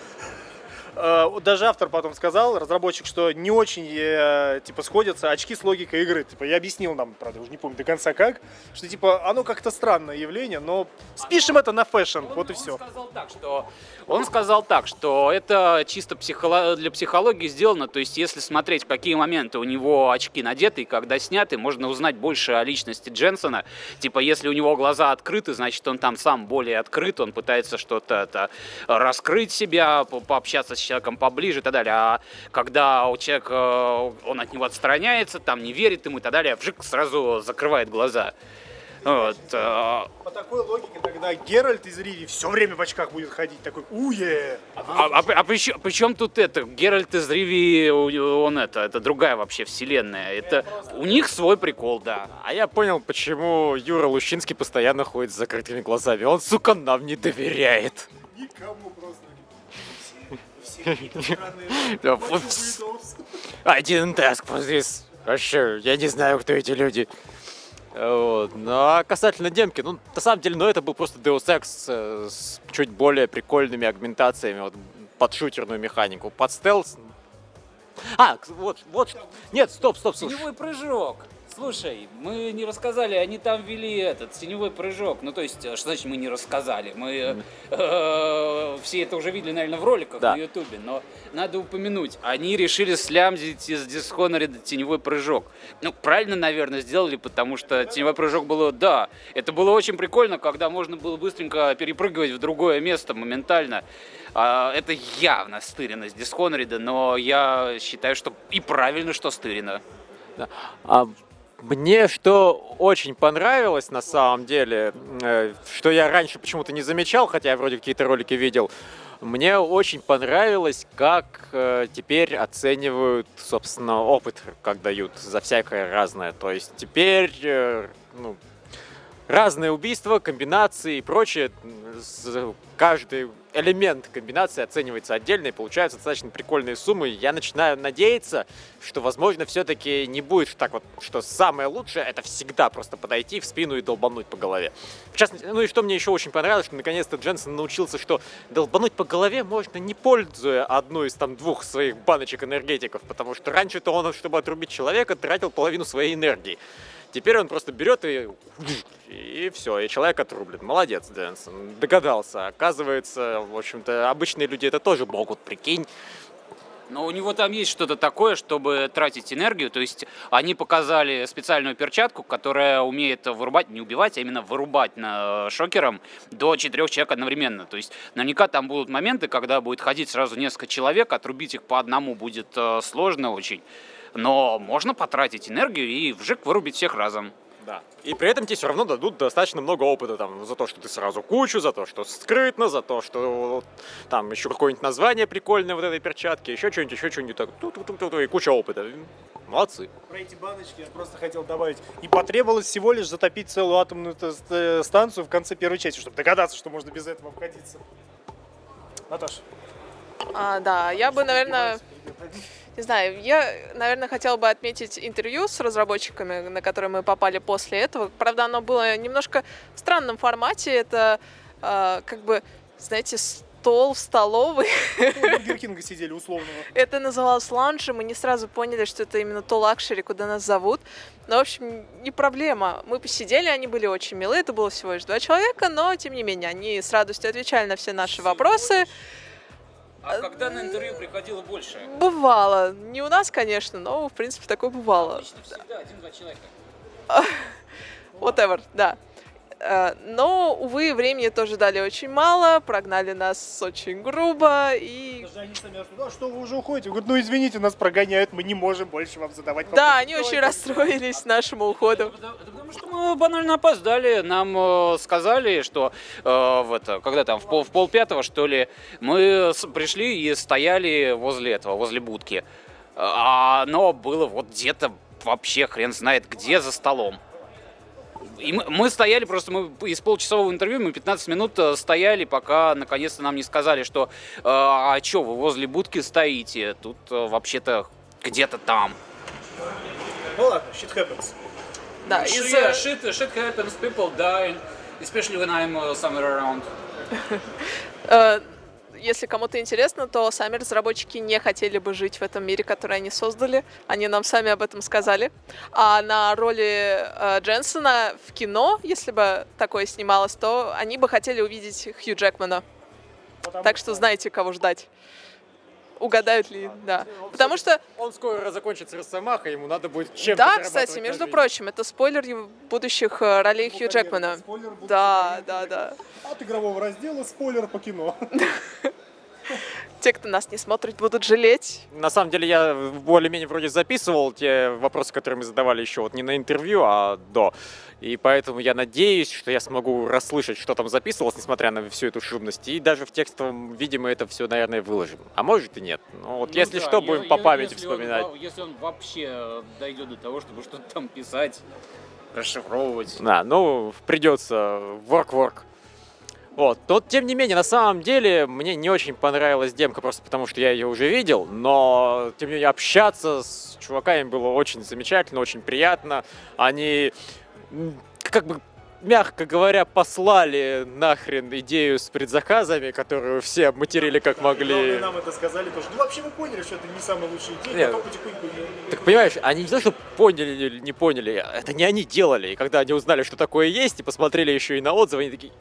[0.95, 6.23] даже автор потом сказал, разработчик, что не очень э, типа сходятся очки с логикой игры.
[6.23, 8.41] Типа я объяснил нам, правда, уже не помню до конца как,
[8.73, 12.77] что типа оно как-то странное явление, но спишем это на fashion, вот и он все.
[12.77, 13.65] сказал так, что
[14.07, 17.87] он сказал так, что это чисто психоло- для психологии сделано.
[17.87, 21.87] То есть, если смотреть, в какие моменты у него очки надеты и когда сняты, можно
[21.87, 23.65] узнать больше о личности Дженсена.
[23.99, 28.49] Типа, если у него глаза открыты, значит, он там сам более открыт, он пытается что-то
[28.87, 31.93] раскрыть себя, по- пообщаться с человеком поближе и так далее.
[31.93, 32.21] А
[32.51, 36.55] когда у человека э, он от него отстраняется, там не верит ему и так далее,
[36.55, 38.33] вжик сразу закрывает глаза.
[39.05, 43.61] Вот, э, По такой логике тогда Геральт из Риви все время в очках будет ходить,
[43.61, 44.57] такой уе.
[44.75, 46.63] А, а, при, чем, тут это?
[46.63, 50.33] Геральт из Риви, он это, это другая вообще вселенная.
[50.33, 52.29] Это у них свой прикол, да.
[52.43, 56.23] А я понял, почему Юра Лущинский постоянно ходит с закрытыми глазами.
[56.23, 58.09] Он, сука, нам не доверяет.
[58.35, 59.34] Никому просто.
[63.63, 65.03] Один for this.
[65.25, 67.07] Вообще, я не знаю, кто эти люди.
[67.93, 68.51] Вот.
[68.55, 72.27] Ну, а касательно демки, ну, на самом деле, ну, это был просто Deus Ex э,
[72.29, 74.73] с чуть более прикольными агментациями, вот,
[75.17, 76.97] под шутерную механику, под стелс.
[78.17, 79.15] А, вот, вот,
[79.53, 80.35] нет, стоп, стоп, слушай.
[80.35, 81.17] Теневой прыжок.
[81.55, 85.19] Слушай, мы не рассказали, они там ввели этот теневой прыжок.
[85.21, 86.91] Ну, то есть, э, что значит мы не рассказали?
[86.97, 87.41] Мы
[87.71, 90.35] э, все это уже видели, наверное, в роликах Да.
[90.35, 92.19] на Ютубе, но надо упомянуть.
[92.21, 95.45] Они решили слямзить из Dishonored теневой прыжок.
[95.81, 100.69] Ну, правильно, наверное, сделали, потому что теневой прыжок было, да, это было очень прикольно, когда
[100.69, 103.85] можно было быстренько перепрыгивать в другое место моментально.
[104.33, 104.91] А, это
[105.21, 109.81] явно стырено с Dishonored, но я считаю, что и правильно, что стырено.
[110.83, 111.07] А
[111.61, 117.51] мне что очень понравилось на самом деле, э, что я раньше почему-то не замечал, хотя
[117.51, 118.69] я вроде какие-то ролики видел,
[119.21, 126.33] мне очень понравилось, как э, теперь оценивают, собственно, опыт, как дают за всякое разное.
[126.33, 127.87] То есть теперь э,
[128.17, 128.35] ну,
[129.27, 131.51] разные убийства, комбинации и прочее,
[132.77, 137.07] каждый элемент комбинации оценивается отдельно и получаются достаточно прикольные суммы.
[137.07, 138.45] Я начинаю надеяться,
[138.81, 143.45] что, возможно, все-таки не будет так вот, что самое лучшее это всегда просто подойти в
[143.45, 144.73] спину и долбануть по голове.
[145.13, 148.91] В частности, ну и что мне еще очень понравилось, что наконец-то Дженсен научился, что долбануть
[148.91, 153.91] по голове можно не пользуя одну из там двух своих баночек энергетиков, потому что раньше-то
[153.91, 156.57] он, чтобы отрубить человека, тратил половину своей энергии.
[157.15, 158.27] Теперь он просто берет и...
[159.07, 160.59] И все, и человек отрублен.
[160.61, 161.75] Молодец, Дэнсон.
[161.79, 162.47] Догадался.
[162.47, 165.85] Оказывается, в общем-то, обычные люди это тоже могут, прикинь.
[166.89, 169.71] Но у него там есть что-то такое, чтобы тратить энергию.
[169.71, 175.49] То есть они показали специальную перчатку, которая умеет вырубать, не убивать, а именно вырубать на
[175.49, 176.01] шокером
[176.31, 177.65] до четырех человек одновременно.
[177.65, 181.79] То есть наверняка там будут моменты, когда будет ходить сразу несколько человек, отрубить их по
[181.79, 183.61] одному будет э, сложно очень.
[184.15, 187.31] Но можно потратить энергию и вжик вырубить всех разом.
[187.65, 187.81] Да.
[188.03, 190.87] И при этом тебе все равно дадут достаточно много опыта там за то, что ты
[190.87, 193.63] сразу кучу, за то, что скрытно, за то, что
[194.09, 197.49] там еще какое-нибудь название прикольное вот этой перчатки, еще что-нибудь, еще что-нибудь так,
[198.21, 198.85] и куча опыта.
[199.47, 199.89] Молодцы.
[200.09, 201.77] Про эти баночки я просто хотел добавить.
[202.01, 206.55] И потребовалось всего лишь затопить целую атомную ст- станцию в конце первой части, чтобы догадаться,
[206.55, 207.79] что можно без этого обходиться.
[209.09, 209.41] Наташа.
[210.33, 211.79] А, да, я бы, наверное,
[212.77, 217.79] не знаю, я, наверное, хотела бы отметить интервью с разработчиками, на которые мы попали после
[217.79, 218.11] этого.
[218.17, 219.43] Правда, оно было немножко
[219.75, 220.71] в странном формате.
[220.71, 221.19] Это
[221.61, 222.43] а, как бы,
[222.77, 223.17] знаете,
[223.65, 224.67] стол в столовой.
[224.99, 226.51] У Бургер Кинга сидели условного.
[226.73, 230.81] Это называлось ланчем, мы не сразу поняли, что это именно то luxury, куда нас зовут.
[231.27, 232.83] Но, в общем, не проблема.
[232.85, 236.23] Мы посидели, они были очень милые, это было всего лишь два человека, но, тем не
[236.23, 238.85] менее, они с радостью отвечали на все наши вопросы.
[240.05, 241.79] А когда на интервью приходило больше?
[241.99, 242.73] Бывало.
[242.73, 245.21] Не у нас, конечно, но, в принципе, такое бывало.
[245.21, 246.41] всегда один-два человека.
[248.19, 248.97] Whatever, да.
[249.67, 255.21] Э, Но, увы, времени тоже дали очень мало, прогнали нас очень грубо, и...
[255.23, 256.89] Даже они сами «А что вы уже уходите?
[256.89, 260.01] Говорят, ну извините, нас прогоняют, мы не можем больше вам задавать Да, вопросы».
[260.01, 262.13] они очень расстроились нашему уходу.
[262.21, 264.21] Да Потому что мы банально опоздали.
[264.21, 265.91] Нам э, сказали, что
[266.23, 268.67] э, в это, когда там, в, пол, в полпятого, что ли,
[268.99, 272.43] мы пришли и стояли возле этого, возле будки.
[272.95, 274.91] А оно было вот где-то
[275.23, 277.17] вообще хрен знает где за столом.
[278.37, 282.75] И мы, мы стояли просто, мы из получасового интервью, мы 15 минут э, стояли, пока
[282.75, 287.87] наконец-то нам не сказали, что э, а что, вы возле будки стоите, тут э, вообще-то
[288.23, 288.93] где-то там.
[290.37, 291.33] Ну ладно, shit happens.
[292.07, 294.55] Да, Yeah, э, shit, shit happens, people die,
[295.01, 296.63] especially when I'm uh, somewhere around.
[298.07, 298.39] э,
[299.05, 303.09] если кому-то интересно, то сами разработчики не хотели бы жить в этом мире, который они
[303.09, 303.63] создали.
[303.87, 305.31] Они нам сами об этом сказали.
[305.71, 311.41] А на роли э, Дженсона в кино, если бы такое снималось, то они бы хотели
[311.41, 312.63] увидеть Хью Джекмана.
[313.63, 314.87] Так что знаете, кого ждать.
[315.99, 317.05] Угадают ли, да.
[317.31, 321.31] Потому что, Он скоро закончит с Росомаха, ему надо будет чем-то да, кстати, между жизнь.
[321.31, 324.37] прочим, это спойлер его будущих э, ролей Хью Джекмана.
[324.87, 325.93] Да, да, да.
[326.29, 328.15] От игрового раздела спойлер по кино.
[330.01, 331.87] Те, кто нас не смотрит, будут жалеть.
[331.91, 336.21] На самом деле я более-менее вроде записывал те вопросы, которые мы задавали еще вот не
[336.23, 337.53] на интервью, а до.
[338.01, 342.21] И поэтому я надеюсь, что я смогу расслышать, что там записывалось, несмотря на всю эту
[342.21, 342.67] шумность.
[342.67, 345.19] И даже в текстовом виде мы это все, наверное, выложим.
[345.33, 346.01] А может и нет.
[346.21, 348.27] Ну вот если что, будем по памяти вспоминать.
[348.39, 351.61] если он вообще дойдет до того, чтобы что-то там писать,
[352.35, 353.17] расшифровывать.
[353.21, 354.55] Да, ну, придется
[355.07, 355.61] work-work.
[356.55, 356.79] Вот.
[356.87, 360.61] Но, тем не менее, на самом деле, мне не очень понравилась демка, просто потому что
[360.61, 365.61] я ее уже видел, но, тем не менее, общаться с чуваками было очень замечательно, очень
[365.61, 366.23] приятно.
[366.55, 367.11] Они,
[368.21, 368.61] как бы,
[369.01, 374.97] мягко говоря, послали нахрен идею с предзаказами, которую все обматерили как Главное, могли.
[374.99, 375.87] нам это сказали тоже.
[375.91, 377.91] Ну вообще мы поняли, что это не самая лучшая идея, Нет.
[377.91, 378.47] потом потихоньку...
[378.89, 382.49] Так понимаешь, они не то, что поняли или не поняли, это не они делали.
[382.49, 385.53] И когда они узнали, что такое есть, и посмотрели еще и на отзывы, они такие,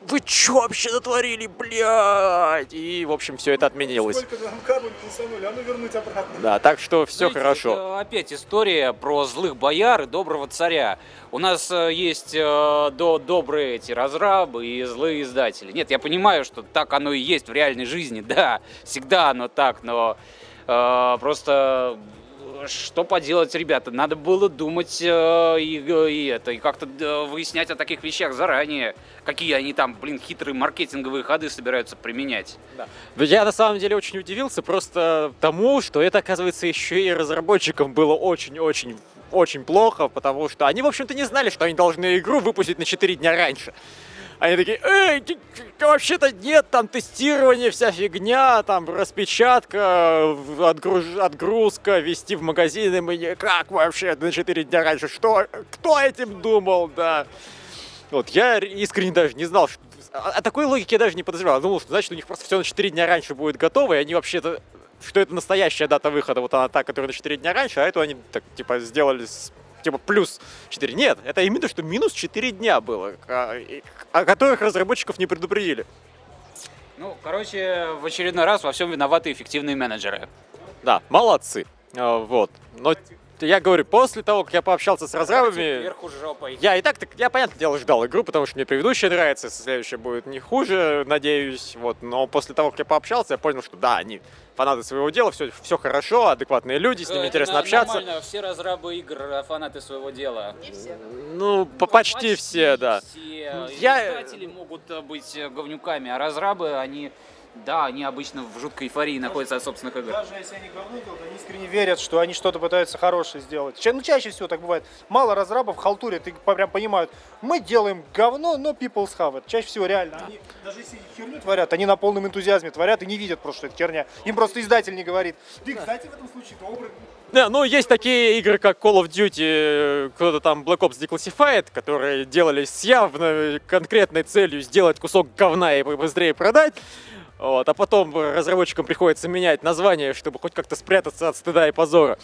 [0.00, 2.72] вы чё вообще натворили, блядь?
[2.72, 4.16] И, в общем, все это отменилось.
[4.16, 6.34] Сколько нам кабель писанули, а ну вернуть обратно.
[6.40, 7.72] Да, так что все Знаете, хорошо.
[7.72, 10.98] это опять история про злых бояр и доброго царя.
[11.32, 15.70] У нас э, есть э, до, добрые эти разрабы и злые издатели.
[15.70, 19.82] Нет, я понимаю, что так оно и есть в реальной жизни, да, всегда оно так,
[19.82, 20.16] но
[20.66, 21.98] э, просто
[22.68, 27.76] что поделать, ребята, надо было думать э, и, и это, и как-то э, выяснять о
[27.76, 28.94] таких вещах заранее,
[29.24, 32.58] какие они там, блин, хитрые маркетинговые ходы собираются применять.
[33.16, 38.14] Я на самом деле очень удивился просто тому, что это, оказывается, еще и разработчикам было
[38.14, 38.96] очень-очень
[39.32, 42.84] очень плохо, потому что они, в общем-то, не знали, что они должны игру выпустить на
[42.84, 43.72] 4 дня раньше.
[44.40, 45.22] Они такие, эй,
[45.78, 53.36] вообще-то нет, там тестирование, вся фигня, там распечатка, отгруж- отгрузка, вести в магазины, мы не,
[53.36, 57.26] как вообще на 4 дня раньше, что, кто этим думал, да.
[58.10, 59.78] Вот, я искренне даже не знал, что...
[60.12, 61.56] О о такой логике я даже не подозревал.
[61.56, 63.96] Я думал, что значит у них просто все на 4 дня раньше будет готово, и
[63.98, 64.62] они вообще-то...
[65.06, 68.00] Что это настоящая дата выхода, вот она та, которая на 4 дня раньше, а эту
[68.00, 70.94] они так, типа, сделали с типа плюс 4.
[70.94, 75.86] Нет, это именно что минус 4 дня было, а- и- о которых разработчиков не предупредили.
[76.98, 80.28] Ну, короче, в очередной раз во всем виноваты эффективные менеджеры.
[80.82, 81.66] Да, молодцы.
[81.96, 82.50] А, Вот.
[82.78, 82.94] Но
[83.46, 86.58] я говорю, после того, как я пообщался с разрабами, Вверху жопой.
[86.60, 89.96] я и так, так я, понятное дело, ждал игру, потому что мне предыдущая нравится, следующая
[89.96, 91.76] будет не хуже, надеюсь.
[91.76, 91.98] Вот.
[92.02, 94.20] Но после того, как я пообщался, я понял, что да, они
[94.56, 97.94] фанаты своего дела, все, все хорошо, адекватные люди, с ними Это интересно на- общаться.
[97.94, 100.54] Нормально, все разрабы игр а, фанаты своего дела.
[100.60, 100.98] Не все.
[101.34, 103.00] Ну, по- почти все, да.
[103.00, 103.68] Все.
[103.80, 107.10] Я- Издатели могут э, быть э, говнюками, а разрабы, они,
[107.66, 110.12] да, они обычно в жуткой эйфории находятся от собственных игр.
[110.12, 113.78] Даже если они говно делают, они искренне верят, что они что-то пытаются хорошее сделать.
[113.78, 114.84] Ча- Ну, чаще всего так бывает.
[115.08, 117.10] Мало разрабов халтурят и прям понимают,
[117.42, 119.42] мы делаем говно, но people's have it.
[119.46, 120.16] Чаще всего реально.
[120.26, 123.66] Они, даже если херню творят, они на полном энтузиазме творят и не видят просто, что
[123.66, 124.06] это херня.
[124.24, 125.36] Им просто издатель не говорит.
[125.64, 126.90] Ты, кстати, в этом случае добрый.
[127.32, 131.66] Да, ну, есть такие игры, как Call of Duty, э, кто-то там Black Ops Declassified,
[131.72, 136.74] которые делались с явно конкретной целью сделать кусок говна и быстрее продать.
[137.40, 142.18] Вот, а потом разработчикам приходится менять название, чтобы хоть как-то спрятаться от стыда и позора.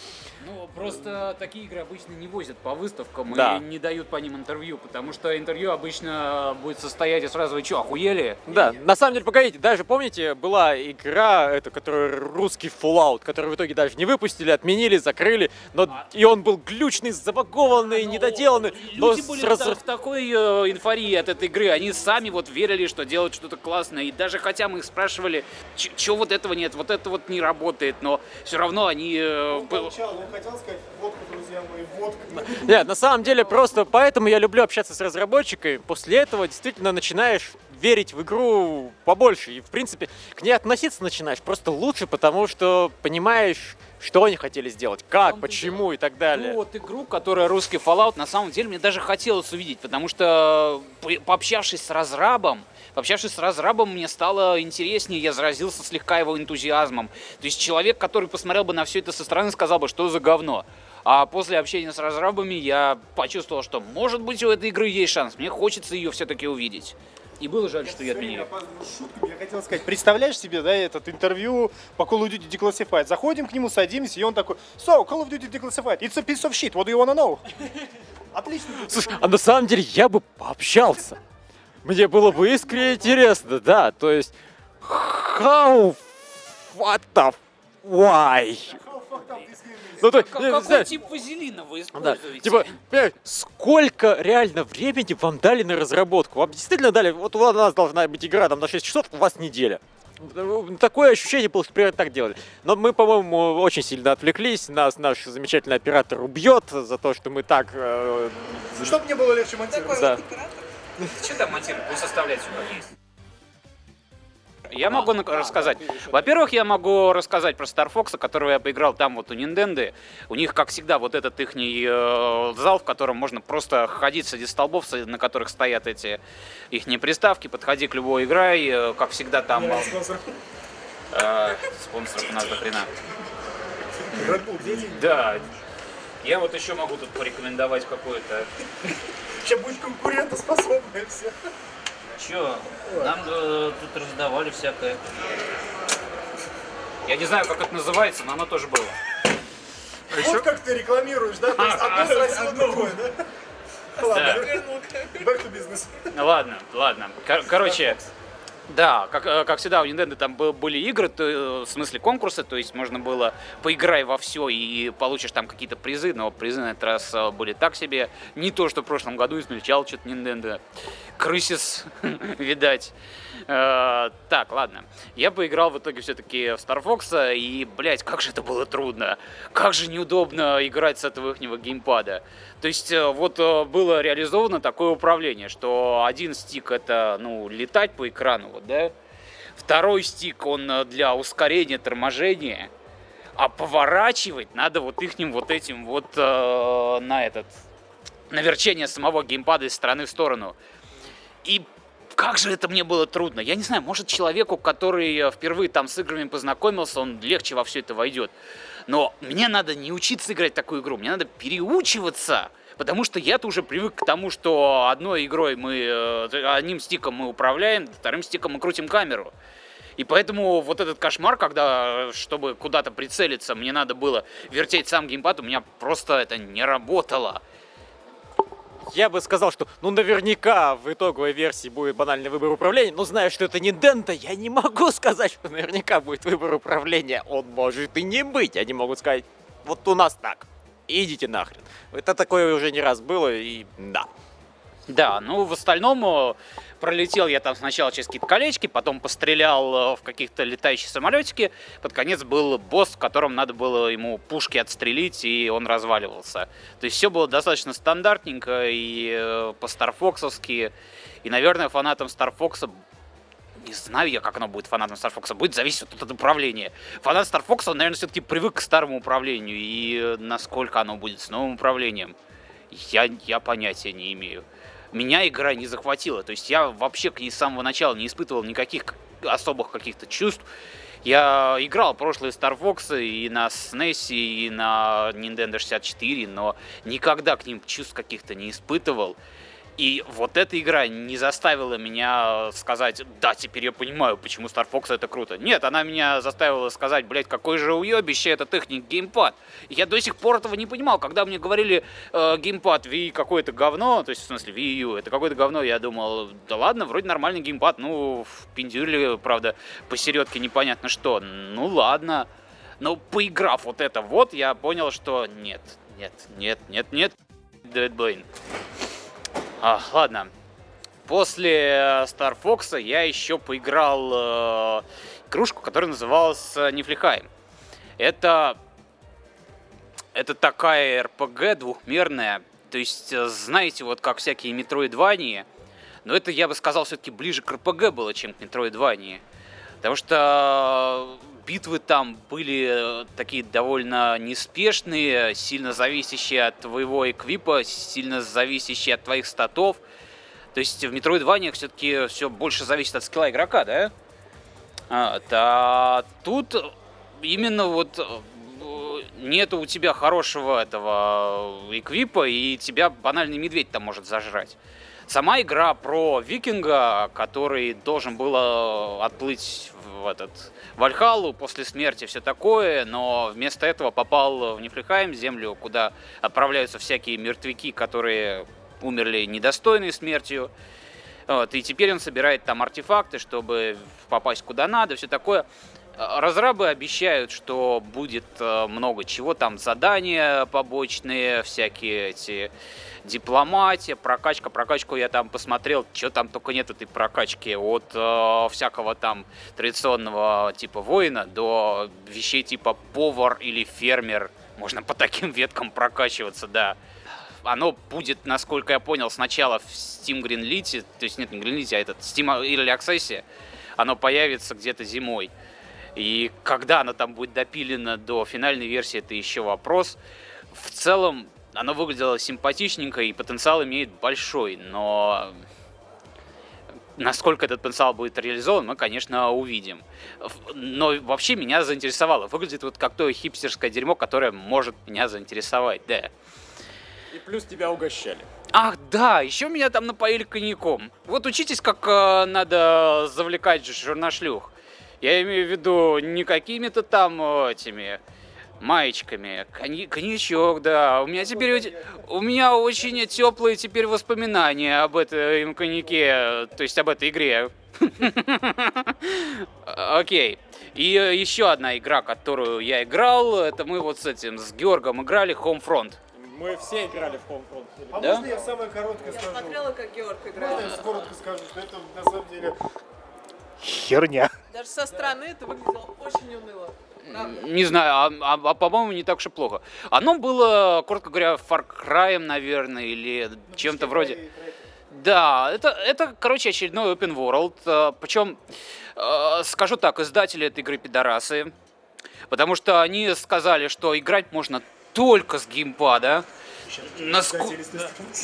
[0.45, 3.57] Ну, просто такие игры обычно не возят по выставкам Да.
[3.57, 7.63] и не дают по ним интервью, потому что интервью обычно будет состоять из сразу, вы
[7.63, 8.37] что, охуели?
[8.47, 13.55] Да, на самом деле, погодите, даже помните, была игра, это, которая русский Fallout, который в
[13.55, 18.73] итоге даже не выпустили, отменили, закрыли, но и он был глючный, забагованный, недоделанный.
[18.95, 20.35] но Люди с были раз- в такой э,
[20.71, 24.67] эйфории от этой игры, они сами вот верили, что делают что-то классное, и даже хотя
[24.69, 25.43] мы их спрашивали,
[25.75, 29.15] что вот этого нет, вот это вот не работает, но все равно они...
[29.15, 30.66] э, Он был- молчал, он хотел сказать,
[31.01, 32.19] водка, друзья мои, водка.
[32.63, 35.77] Нет, на самом деле просто поэтому я люблю общаться с разработчиками.
[35.77, 37.51] После этого действительно начинаешь
[37.81, 39.51] верить в игру побольше.
[39.51, 44.69] И, в принципе, к ней относиться начинаешь просто лучше, потому что понимаешь, что они хотели
[44.69, 46.49] сделать, как, и почему и так далее.
[46.49, 50.81] Ну, вот игру, которая русский Fallout, на самом деле мне даже хотелось увидеть, потому что
[51.01, 52.63] по- пообщавшись с разрабом,
[52.97, 57.09] пообщавшись с разрабом, мне стало интереснее, я заразился слегка его энтузиазмом.
[57.39, 60.19] То есть человек, который посмотрел бы на все это со стороны, сказал бы, что за
[60.19, 60.65] говно.
[61.03, 65.37] А после общения с разрабами я почувствовал, что может быть у этой игры есть шанс,
[65.37, 66.95] мне хочется ее все-таки увидеть.
[67.39, 68.47] И было жаль, что ее отменили.
[69.21, 73.05] Я хотел сказать, представляешь себе, да, этот интервью по Call of Duty Declassified.
[73.05, 76.43] Заходим к нему, садимся, и он такой, so, Call of Duty Declassified, it's a piece
[76.43, 77.37] of shit, what do you wanna know?
[78.33, 78.73] Отлично.
[78.87, 81.19] Слушай, а на самом деле я бы пообщался.
[81.87, 83.91] Мне было бы искренне интересно, да.
[83.91, 84.33] То есть,
[85.39, 85.95] how,
[86.75, 87.33] what the,
[87.83, 88.57] why?
[89.99, 92.39] Ну, то, есть, Как- не какой знаю, тип вазелина вы да, используете?
[92.41, 96.39] типа, понимаешь, сколько реально времени вам дали на разработку?
[96.39, 99.37] Вам действительно дали, вот у нас должна быть игра там на 6 часов, у вас
[99.37, 99.79] неделя.
[100.79, 102.35] Такое ощущение было, что примерно так делали.
[102.63, 104.67] Но мы, по-моему, очень сильно отвлеклись.
[104.67, 107.67] Нас наш замечательный оператор убьет за то, что мы так...
[107.73, 108.29] э,
[108.83, 109.99] Чтобы мне было легче монтировать.
[110.01, 110.17] да.
[111.23, 111.87] Что там монтировать?
[111.89, 112.89] Пусть оставлять все как есть.
[114.71, 115.77] Я могу рассказать.
[116.11, 119.93] Во-первых, я могу рассказать про Star Fox, которого я поиграл там вот у Nintendo.
[120.29, 121.53] У них, как всегда, вот этот их
[122.57, 126.19] зал, в котором можно просто ходить среди столбов, на которых стоят эти
[126.69, 127.47] их приставки.
[127.47, 129.63] Подходи к любой играй, э, как всегда там.
[129.63, 129.81] э,
[131.13, 132.81] э, спонсоров у нас до хрена.
[135.01, 135.39] Да.
[136.23, 138.45] Я вот еще могу тут порекомендовать какое-то
[139.47, 141.31] Сейчас будет конкурентоспособное все.
[142.19, 142.57] Че,
[143.01, 144.97] нам э, тут раздавали всякое.
[147.07, 148.83] Я не знаю, как это называется, но оно тоже было.
[150.25, 151.53] Вот как ты рекламируешь, да?
[151.53, 153.25] То есть одно сразу другое, да?
[154.05, 154.43] Ладно,
[155.13, 155.85] back to business.
[156.17, 157.09] Ладно, ладно.
[157.25, 157.95] Кор- короче,
[158.69, 161.99] да, как, э, как всегда у Nintendo там был- были игры, то, э, в смысле
[161.99, 166.61] конкурсы, то есть можно было поиграй во все и получишь там какие-то призы, но призы
[166.61, 168.09] на этот раз э, были так себе.
[168.35, 170.59] Не то, что в прошлом году измельчал что-то Nintendo.
[171.17, 171.85] Крысис,
[172.37, 172.93] видать.
[173.47, 174.83] Э, так, ладно.
[175.15, 179.17] Я поиграл в итоге все-таки в Star Fox, и, блядь, как же это было трудно.
[179.53, 182.23] Как же неудобно играть с этого ихнего геймпада.
[182.61, 187.91] То есть э, вот э, было реализовано такое управление, что один стик это, ну, летать
[187.91, 188.91] по экрану, вот, да?
[189.55, 192.69] Второй стик, он для ускорения торможения,
[193.35, 197.45] а поворачивать надо вот ихним вот этим вот э, на этот,
[198.29, 200.55] на верчение самого геймпада из стороны в сторону.
[201.43, 201.63] И
[202.17, 203.39] как же это мне было трудно.
[203.39, 207.63] Я не знаю, может человеку, который э, впервые там с играми познакомился, он легче во
[207.63, 208.31] все это войдет.
[208.87, 212.49] Но мне надо не учиться играть такую игру, мне надо переучиваться.
[212.75, 217.27] Потому что я-то уже привык к тому, что одной игрой мы, э, одним стиком мы
[217.27, 219.31] управляем, вторым стиком мы крутим камеру.
[219.97, 225.05] И поэтому вот этот кошмар, когда, э, чтобы куда-то прицелиться, мне надо было вертеть сам
[225.07, 227.43] геймпад, у меня просто это не работало.
[228.93, 233.29] Я бы сказал, что ну наверняка в итоговой версии будет банальный выбор управления, но зная,
[233.29, 237.23] что это Nintendo, я не могу сказать, что наверняка будет выбор управления.
[237.27, 238.57] Он может и не быть.
[238.57, 239.25] Они могут сказать,
[239.65, 240.45] вот у нас так.
[240.87, 241.61] Идите нахрен.
[241.91, 244.05] Это такое уже не раз было, и да.
[244.87, 246.33] Да, ну в остальном э,
[246.79, 251.51] пролетел я там сначала через какие-то колечки, потом пострелял э, в каких-то летающие самолетики.
[251.81, 256.49] Под конец был босс, в котором надо было ему пушки отстрелить, и он разваливался.
[256.79, 260.71] То есть все было достаточно стандартненько и э, по-старфоксовски.
[261.23, 262.69] И, наверное, фанатам Старфокса
[263.67, 266.71] не знаю я, как оно будет фанатом Star Fox, будет зависеть от, от управления.
[267.01, 271.19] Фанат Star Fox, он, наверное, все-таки привык к старому управлению, и э, насколько оно будет
[271.19, 272.15] с новым управлением,
[272.71, 274.43] я, я понятия не имею.
[274.97, 278.43] Меня игра не захватила, то есть я вообще к ней с самого начала не испытывал
[278.43, 280.43] никаких особых каких-то чувств.
[281.03, 287.45] Я играл прошлые Star Fox и на SNES, и на Nintendo 64, но никогда к
[287.45, 289.15] ним чувств каких-то не испытывал.
[289.77, 294.91] И вот эта игра не заставила меня сказать, да, теперь я понимаю, почему Star Fox
[294.91, 295.37] это круто.
[295.37, 299.35] Нет, она меня заставила сказать, блядь, какой же уебище этот их геймпад.
[299.69, 300.97] Я до сих пор этого не понимал.
[300.97, 305.11] Когда мне говорили э, геймпад Wii какое-то говно, то есть в смысле Wii U, это
[305.11, 309.55] какое-то говно, я думал, да ладно, вроде нормальный геймпад, ну, в пиндюле, правда,
[309.89, 311.19] посередке непонятно что.
[311.19, 312.27] Ну ладно.
[312.79, 315.61] Но поиграв вот это вот, я понял, что нет,
[315.99, 317.13] нет, нет, нет, нет,
[317.63, 318.23] Dead Blade.
[319.61, 320.29] А, ладно.
[321.07, 324.81] После э, Star Fox я еще поиграл э,
[325.29, 327.23] игрушку, которая называлась э, Нефлихай.
[327.97, 328.57] Это
[330.17, 332.41] это такая РПГ двухмерная.
[332.71, 335.45] То есть, э, знаете, вот как всякие метроидвании,
[336.05, 339.19] Но это, я бы сказал, все-таки ближе к РПГ было, чем к Metroidvania.
[339.77, 348.95] Потому что битвы там были такие довольно неспешные, сильно зависящие от твоего эквипа, сильно зависящие
[348.95, 349.77] от твоих статов.
[350.53, 353.91] То есть в Metroidvania все-таки все больше зависит от скилла игрока, да?
[354.89, 356.55] А, да, тут
[357.21, 364.05] именно вот э, нету у тебя хорошего этого эквипа, и тебя банальный медведь там может
[364.05, 364.57] зажрать.
[365.07, 372.19] Сама игра про викинга, который должен был э, отплыть в этот Вальхалу после смерти, все
[372.19, 378.45] такое, но вместо этого попал в Нифлихайм, землю, куда отправляются всякие мертвяки, которые
[378.81, 380.51] умерли недостойной смертью.
[381.25, 383.77] Вот, и теперь он собирает там артефакты, чтобы
[384.09, 385.45] попасть куда надо, все такое.
[385.97, 392.51] Разрабы обещают, что будет э, много чего, там задания побочные, всякие эти
[393.03, 394.51] дипломатия, прокачка.
[394.51, 397.55] Прокачку я там посмотрел, что там только нет этой прокачки.
[397.55, 399.25] От э, всякого там
[399.55, 404.29] традиционного типа воина до вещей типа повар или фермер.
[404.59, 406.77] Можно по таким веткам прокачиваться, да.
[407.43, 411.79] Оно будет, насколько я понял, сначала в Steam Greenlit, то есть нет, не Greenlit, а
[411.79, 413.23] этот Steam Early Access.
[413.77, 415.31] Оно появится где-то зимой.
[415.97, 419.97] И когда она там будет допилена до финальной версии, это еще вопрос.
[420.53, 425.33] В целом, оно выглядело симпатичненько и потенциал имеет большой, но
[426.97, 429.83] насколько этот потенциал будет реализован, мы, конечно, увидим.
[430.53, 432.27] Но вообще меня заинтересовало.
[432.27, 436.11] Выглядит вот как то хипстерское дерьмо, которое может меня заинтересовать, да.
[437.11, 438.19] И плюс тебя угощали.
[438.51, 440.91] Ах, да, еще меня там напоили коньяком.
[441.05, 444.51] Вот учитесь, как э, надо завлекать журнашлюх.
[445.01, 447.99] Я имею в виду не какими-то там э, этими
[448.59, 449.45] маечками.
[449.57, 449.87] Конь...
[449.87, 451.03] Коньячок, да.
[451.03, 451.73] У меня теперь
[452.07, 457.49] у меня очень теплые теперь воспоминания об этом коньяке, то есть об этой игре.
[459.65, 460.39] Окей.
[460.73, 465.01] И э, еще одна игра, которую я играл, это мы вот с этим, с Георгом
[465.03, 465.93] играли Homefront.
[466.37, 467.65] Мы все играли в Homefront.
[467.91, 468.15] А Да?
[468.15, 469.31] можно я самое короткое Я скажу?
[469.37, 470.59] смотрела, как Георг Можно играл.
[470.59, 472.53] я коротко скажу, что это на самом деле
[473.61, 474.29] херня.
[474.57, 476.73] Даже со стороны это выглядело очень уныло.
[477.11, 477.47] Правда.
[477.47, 479.61] Не знаю, а, а- а, по-моему, не так уж и плохо.
[479.91, 484.31] Оно было, коротко говоря, Far Cry, наверное, или чем-то вроде...
[485.03, 487.95] Да, это, это, короче, очередной open world.
[488.01, 488.35] Причем,
[488.95, 491.53] э, скажу так, издатели этой игры пидорасы.
[492.29, 494.63] Потому что они сказали, что играть можно
[494.93, 496.23] только с геймпада.
[496.97, 497.47] Наско-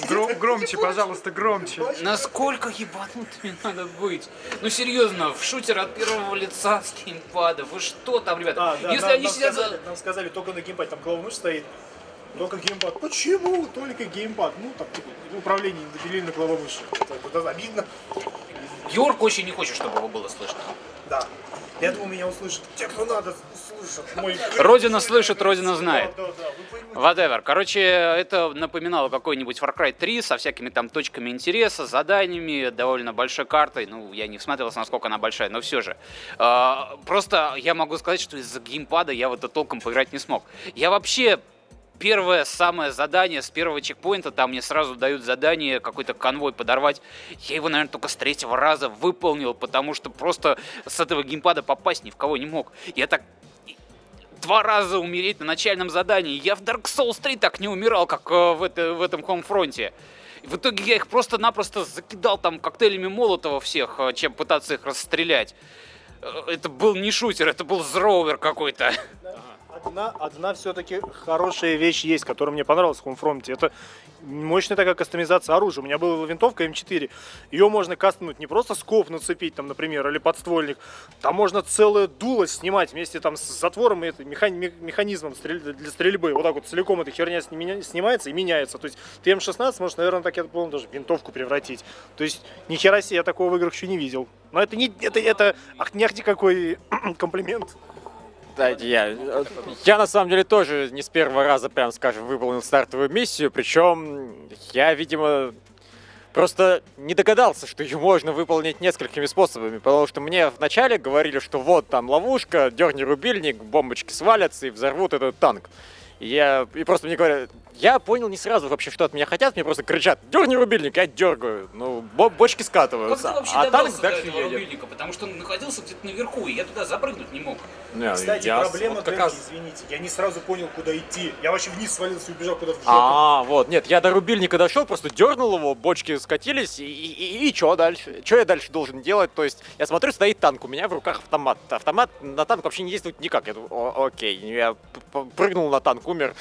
[0.09, 1.82] Гром- громче, пожалуйста, громче.
[2.01, 4.28] Насколько ебанутыми надо быть?
[4.61, 7.64] Ну серьезно, в шутер от первого лица с геймпада.
[7.64, 8.72] Вы что там, ребята?
[8.74, 9.61] А, да, Если нам, они нам сидят за...
[9.61, 11.64] сказали, нам сказали, только на геймпаде, там головной стоит.
[12.38, 12.99] Только геймпад.
[12.99, 14.53] Почему только геймпад?
[14.61, 15.07] Ну, там, типа,
[15.38, 16.80] управление не допилили на головой мыши.
[16.91, 17.86] Это, это обидно.
[18.91, 20.57] Георг очень не хочет, чтобы его было слышно.
[21.09, 21.26] Да.
[21.84, 22.61] Я думаю, меня услышат.
[22.75, 24.05] Те, кто надо, услышат.
[24.15, 26.13] Мой Родина слышит, Родина знает.
[26.15, 26.53] Да, да.
[26.93, 27.41] Whatever.
[27.41, 33.45] Короче, это напоминало какой-нибудь Far Cry 3 со всякими там точками интереса, заданиями, довольно большой
[33.45, 33.86] картой.
[33.86, 35.97] Ну, я не всматривался, насколько она большая, но все же.
[36.38, 40.45] А, Просто я могу сказать, что из-за геймпада я в это толком поиграть не смог.
[40.75, 41.39] Я вообще
[42.08, 47.01] первое самое задание с первого чекпоинта, там мне сразу дают задание какой-то конвой подорвать.
[47.47, 52.04] Я его, наверное, только с третьего раза выполнил, потому что просто с этого геймпада попасть
[52.04, 52.74] ни в кого не мог.
[52.97, 53.22] Я так
[54.41, 56.41] два раза умереть на начальном задании.
[56.43, 59.93] Я в Dark Souls 3 так не умирал, как э, в, это- в этом Homefront.
[60.43, 65.56] В итоге я их просто-напросто закидал там коктейлями Молотова всех, э, чем пытаться их расстрелять.
[66.22, 68.91] Э, Это был не шутер, это был зроувер какой-то.
[69.86, 73.51] Одна, одна все-таки хорошая вещь есть, которая мне понравилась в Homefront.
[73.51, 73.71] Это
[74.21, 75.81] мощная такая кастомизация оружия.
[75.81, 77.09] У меня была винтовка М4.
[77.51, 80.77] Ее можно кастомнуть не просто скоп нацепить, там, например, или подствольник.
[81.21, 85.91] Там можно целое дуло снимать вместе там с затвором и это, механи- ме- механизмом для
[85.91, 86.34] стрельбы.
[86.34, 88.77] Вот так вот целиком эта херня сни- снимается и меняется.
[88.77, 91.84] То есть ты М16 можешь, наверное, так я помню, даже винтовку превратить.
[92.15, 94.29] То есть ни хера себе я такого в играх еще не видел.
[94.53, 96.77] Но это не это, это ах, не какой
[97.17, 97.75] комплимент.
[98.56, 99.18] Дайте я.
[99.84, 103.49] Я на самом деле тоже не с первого раза, прям скажем, выполнил стартовую миссию.
[103.49, 104.36] Причем
[104.74, 105.54] я, видимо,
[106.34, 109.80] просто не догадался, что ее можно выполнить несколькими способами.
[109.80, 115.14] Потому что мне вначале говорили, что вот там ловушка, дерни рубильник, бомбочки свалятся и взорвут
[115.14, 115.70] этот танк.
[116.20, 119.55] И я, и просто мне говорят, я понял не сразу вообще, что от меня хотят,
[119.55, 123.61] мне просто кричат, дерни рубильник, я дергаю, ну, бо- бочки Как скатываются, ты вообще а
[123.63, 124.51] танк добрался до этого едет.
[124.53, 124.86] рубильника?
[124.88, 127.57] Потому что он находился где-то наверху, и я туда запрыгнуть не мог.
[127.95, 129.84] Не, Кстати, я проблема вот как дырки, раз- извините.
[129.89, 131.32] Я не сразу понял, куда идти.
[131.43, 132.91] Я вообще вниз свалился и убежал куда-то в жопу.
[132.95, 137.53] А, вот, нет, я до рубильника дошел, просто дернул его, бочки скатились, и, и, и,
[137.53, 138.21] что дальше?
[138.26, 139.34] Что я дальше должен делать?
[139.34, 141.57] То есть, я смотрю, стоит танк, у меня в руках автомат.
[141.69, 143.47] Автомат на танк вообще не действует никак.
[143.47, 144.76] Я думаю, «О, окей, я
[145.36, 146.34] прыгнул на танк, умер,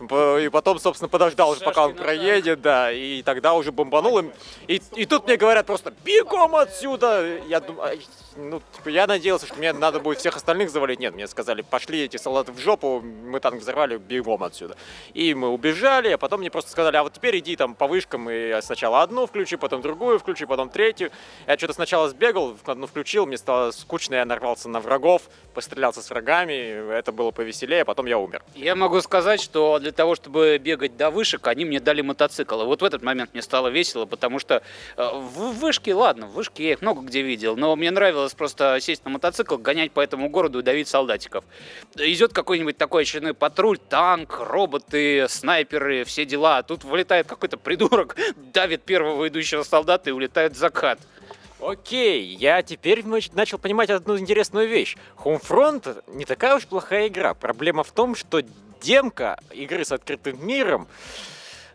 [0.00, 4.32] и потом, собственно, подождал, уже, пока он на проедет, да, и тогда уже бомбанул им.
[4.66, 7.38] И, и тут мне говорят просто, бегом отсюда!
[7.46, 7.98] Я думаю,
[8.36, 11.00] ну, типа, я надеялся, что мне надо будет всех остальных завалить.
[11.00, 14.76] Нет, мне сказали, пошли эти солдаты в жопу, мы танк взорвали, бегом отсюда.
[15.14, 18.30] И мы убежали, а потом мне просто сказали, а вот теперь иди там по вышкам
[18.30, 21.10] и сначала одну включи, потом другую включи, потом третью.
[21.46, 25.22] Я что-то сначала сбегал, одну включил, мне стало скучно, я нарвался на врагов,
[25.54, 28.42] пострелялся с врагами, это было повеселее, а потом я умер.
[28.54, 32.62] Я могу сказать, что для того, чтобы бегать до вышек, они мне дали мотоцикл.
[32.62, 34.62] И вот в этот момент мне стало весело, потому что
[34.96, 38.78] э, в вышке, ладно, в вышке я их много где видел, но мне нравилось просто
[38.80, 41.44] сесть на мотоцикл, гонять по этому городу и давить солдатиков.
[41.96, 46.58] Идет какой-нибудь такой очередной патруль, танк, роботы, снайперы, все дела.
[46.58, 51.00] А тут вылетает какой-то придурок, давит первого идущего солдата и улетает в закат.
[51.60, 54.96] Окей, я теперь нач- начал понимать одну интересную вещь.
[55.16, 57.34] Homefront не такая уж плохая игра.
[57.34, 58.40] Проблема в том, что
[58.80, 60.88] демка игры с открытым миром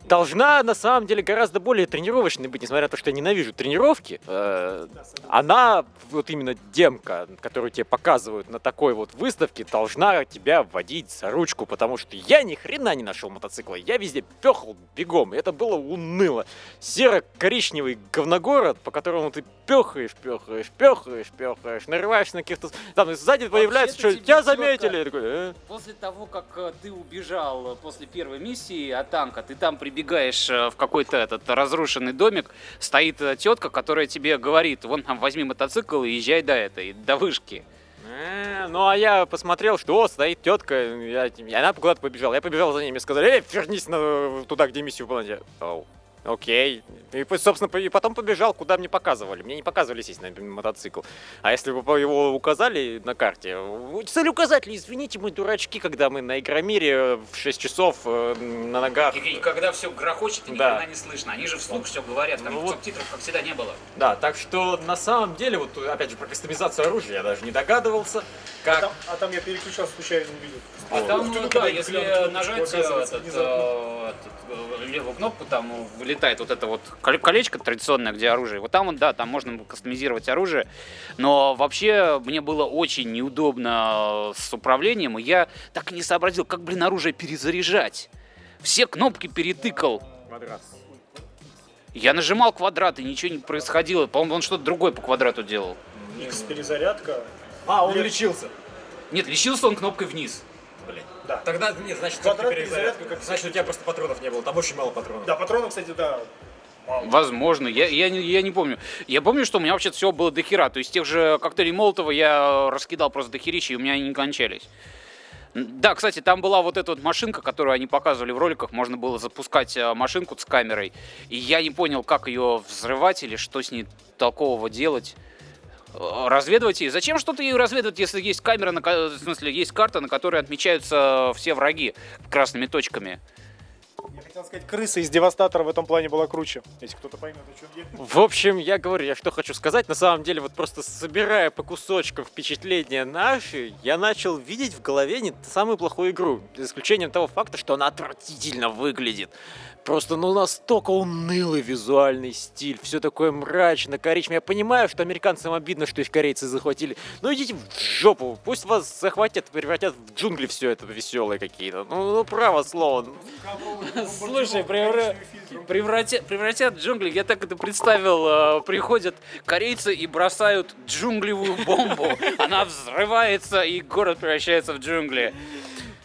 [0.07, 4.21] должна на самом деле гораздо более тренировочной быть, несмотря на то, что я ненавижу тренировки.
[4.27, 4.87] Э,
[5.27, 11.31] Она, вот именно демка, которую тебе показывают на такой вот выставке, должна тебя вводить за
[11.31, 13.75] ручку, потому что я ни хрена не нашел мотоцикла.
[13.75, 16.45] Я везде пехал бегом, и это было уныло.
[16.79, 22.69] Серо-коричневый говногород, по которому ты пехаешь, пехаешь, пехаешь, пехаешь, нарываешься на каких-то...
[22.93, 25.03] Там сзади появляется, что тебя заметили.
[25.03, 29.55] Такой, «Э?» После того, как э, ты убежал э, после первой миссии от танка, ты
[29.55, 29.94] там прибегаешь
[30.49, 35.43] э, в какой-то этот разрушенный домик, стоит э, тетка, которая тебе говорит, вон там возьми
[35.43, 37.63] мотоцикл и езжай до этой, до вышки.
[38.07, 42.33] Э, Ну, а я посмотрел, что стоит тетка, я- она куда-то побежала.
[42.33, 45.07] Я побежал за ними, сказали, эй, вернись на- туда, где миссию
[45.59, 45.85] «Оу,
[46.25, 46.83] Окей.
[47.13, 49.43] И, собственно, и потом побежал, куда мне показывали.
[49.43, 51.01] Мне не показывали сесть на мотоцикл.
[51.43, 56.21] А если бы его указали на карте, «У- цель указателя, извините, мы дурачки, когда мы
[56.21, 59.15] на Игромире в 6 часов э, на ногах.
[59.15, 60.83] И, и когда все грохочет, и ни Да.
[60.85, 61.31] не слышно.
[61.31, 62.71] Они же вслух все говорят, там Ну вот.
[62.71, 63.73] субтитров, как всегда, не было.
[63.95, 67.51] Да, так что на самом деле, вот опять же про кастомизацию оружия я даже не
[67.51, 68.19] догадывался.
[68.19, 70.59] А Как там, а там я переключал, случайно увидел.
[70.89, 71.97] А там, ну, да, если
[72.31, 77.17] нажать оказывается, этот, э, этот, э, левую кнопку, там э, вылетает вот это вот коле-
[77.19, 78.59] колечко традиционное, где оружие.
[78.59, 80.67] Вот там, вот, да, там можно кастомизировать оружие.
[81.17, 86.45] Но вообще мне было очень неудобно э, с управлением, и я так и не сообразил,
[86.45, 88.09] как, блин, оружие перезаряжать.
[88.61, 90.01] Все кнопки перетыкал.
[90.27, 90.61] квадрат.
[91.93, 94.07] Я нажимал квадрат, и ничего не происходило.
[94.07, 95.77] По-моему, он что-то другое по квадрату делал.
[96.19, 97.21] X перезарядка.
[97.67, 98.47] А, он Лев- лечился.
[99.11, 100.43] Нет, лечился он кнопкой вниз.
[101.27, 101.37] Да.
[101.37, 102.99] Тогда нет, значит, Квадрат перезарядка.
[102.99, 104.41] перезарядка, как Значит, у тебя просто патронов не было.
[104.43, 105.25] Там очень мало патронов.
[105.25, 106.19] Да, патронов, кстати, да.
[107.05, 108.77] Возможно, я, я, не, я не помню.
[109.07, 110.69] Я помню, что у меня вообще всего было до хера.
[110.69, 114.09] То есть тех же коктейлей Молотова я раскидал просто до херища, и у меня они
[114.09, 114.69] не кончались.
[115.55, 118.71] Да, кстати, там была вот эта вот машинка, которую они показывали в роликах.
[118.71, 120.91] Можно было запускать э, машинку с камерой.
[121.29, 125.15] И я не понял, как ее взрывать или что с ней толкового делать.
[125.97, 126.91] Разведывать ее.
[126.91, 131.31] Зачем что-то ее разведывать, если есть камера, на, в смысле, есть карта, на которой отмечаются
[131.35, 131.93] все враги
[132.29, 133.19] красными точками?
[134.15, 136.61] Я хотел сказать, крыса из Девастатора в этом плане была круче.
[136.79, 138.03] Если кто-то поймет, о чем я.
[138.03, 141.63] В общем, я говорю, я что хочу сказать, на самом деле, вот просто собирая по
[141.63, 147.27] кусочкам впечатления наши, я начал видеть в голове не самую плохую игру, за исключением того
[147.27, 149.29] факта, что она отвратительно выглядит.
[149.85, 154.37] Просто, ну, настолько унылый визуальный стиль, все такое мрачно, коричневое.
[154.37, 156.97] Я понимаю, что американцам обидно, что их корейцы захватили.
[157.21, 161.85] Ну, идите в жопу, пусть вас захватят, превратят в джунгли все это веселые какие-то.
[161.87, 163.05] Ну, ну, право слово.
[164.07, 165.15] Слушай, превра-
[165.67, 172.65] превратят, превратят джунгли, я так это представил, э, приходят корейцы и бросают джунглевую бомбу, она
[172.65, 175.33] взрывается и город превращается в джунгли.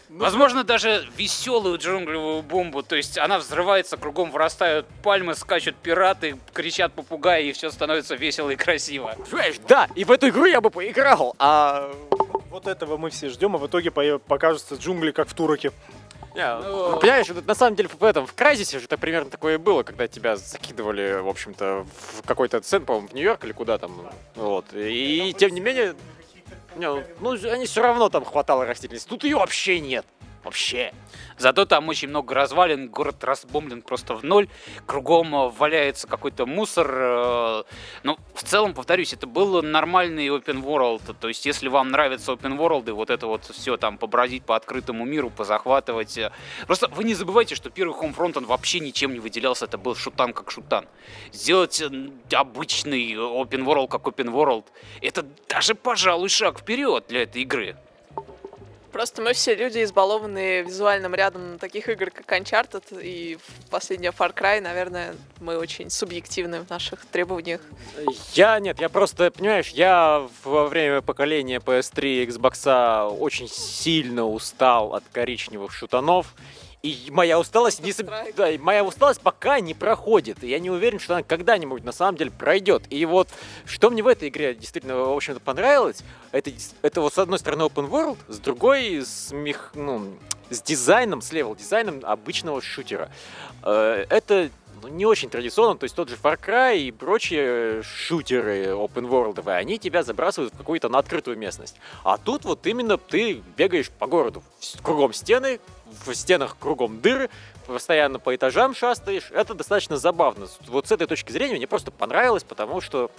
[0.08, 6.92] Возможно, даже веселую джунглевую бомбу, то есть она взрывается, кругом вырастают пальмы, скачут пираты, кричат
[6.92, 9.14] попугаи, и все становится весело и красиво.
[9.30, 11.90] Понимаешь, да, и в эту игру я бы поиграл, а
[12.50, 15.70] Вот этого мы все ждем, а в итоге по- покажутся джунгли, как в Туроке.
[16.34, 19.54] Не, Ну, понимаешь, вот на самом деле в этом, в Крайзисе же это примерно такое
[19.54, 23.78] и было, когда тебя закидывали, в общем-то, в какой-то центр, по-моему, в Нью-Йорк или куда
[23.78, 24.66] там, вот.
[24.72, 25.94] И тем не менее,
[26.76, 26.86] не,
[27.20, 29.08] ну, они все равно там хватало растительности.
[29.08, 30.06] Тут ее вообще нет.
[30.42, 30.94] Вообще.
[31.36, 34.48] Зато там очень много развалин, город разбомблен просто в ноль,
[34.86, 36.90] кругом э, валяется какой-то мусор.
[36.90, 37.62] э,
[38.04, 41.14] Ну, в целом, повторюсь, это был нормальный open world.
[41.20, 44.56] То есть, если вам нравятся open world, и вот это вот все там побродить по
[44.56, 46.16] открытому миру, позахватывать.
[46.16, 46.32] э,
[46.66, 50.32] Просто вы не забывайте, что первый Homefront, он вообще ничем не выделялся, это был шутан
[50.32, 50.86] как шутан.
[51.32, 51.82] Сделать
[52.32, 54.64] обычный open world как open world,
[55.02, 57.76] это даже, пожалуй, шаг вперед для этой игры.
[59.00, 63.38] Просто мы все люди, избалованные визуальным рядом таких игр, как Uncharted и
[63.70, 67.62] последняя Far Cry, наверное, мы очень субъективны в наших требованиях.
[68.34, 74.92] Я нет, я просто, понимаешь, я во время поколения PS3 и Xbox очень сильно устал
[74.92, 76.34] от коричневых шутанов.
[76.82, 77.92] И моя усталость не
[78.36, 80.42] да, моя усталость пока не проходит.
[80.42, 82.84] И я не уверен, что она когда-нибудь на самом деле пройдет.
[82.88, 83.28] И вот
[83.66, 86.02] что мне в этой игре действительно, в общем-то, понравилось,
[86.32, 86.50] это,
[86.80, 90.16] это вот с одной стороны open world, с другой с, мех- ну,
[90.48, 93.10] с дизайном, с level дизайном обычного шутера.
[93.62, 94.48] Э, Это
[94.82, 99.46] ну, не очень традиционно, то есть тот же Far Cry и прочие шутеры open world,
[99.52, 101.76] они тебя забрасывают в какую-то на открытую местность.
[102.04, 104.42] А тут вот именно ты бегаешь по городу,
[104.82, 105.60] кругом стены,
[106.04, 107.30] в стенах кругом дыры,
[107.66, 109.30] постоянно по этажам шастаешь.
[109.30, 110.46] Это достаточно забавно.
[110.66, 113.10] Вот с этой точки зрения мне просто понравилось, потому что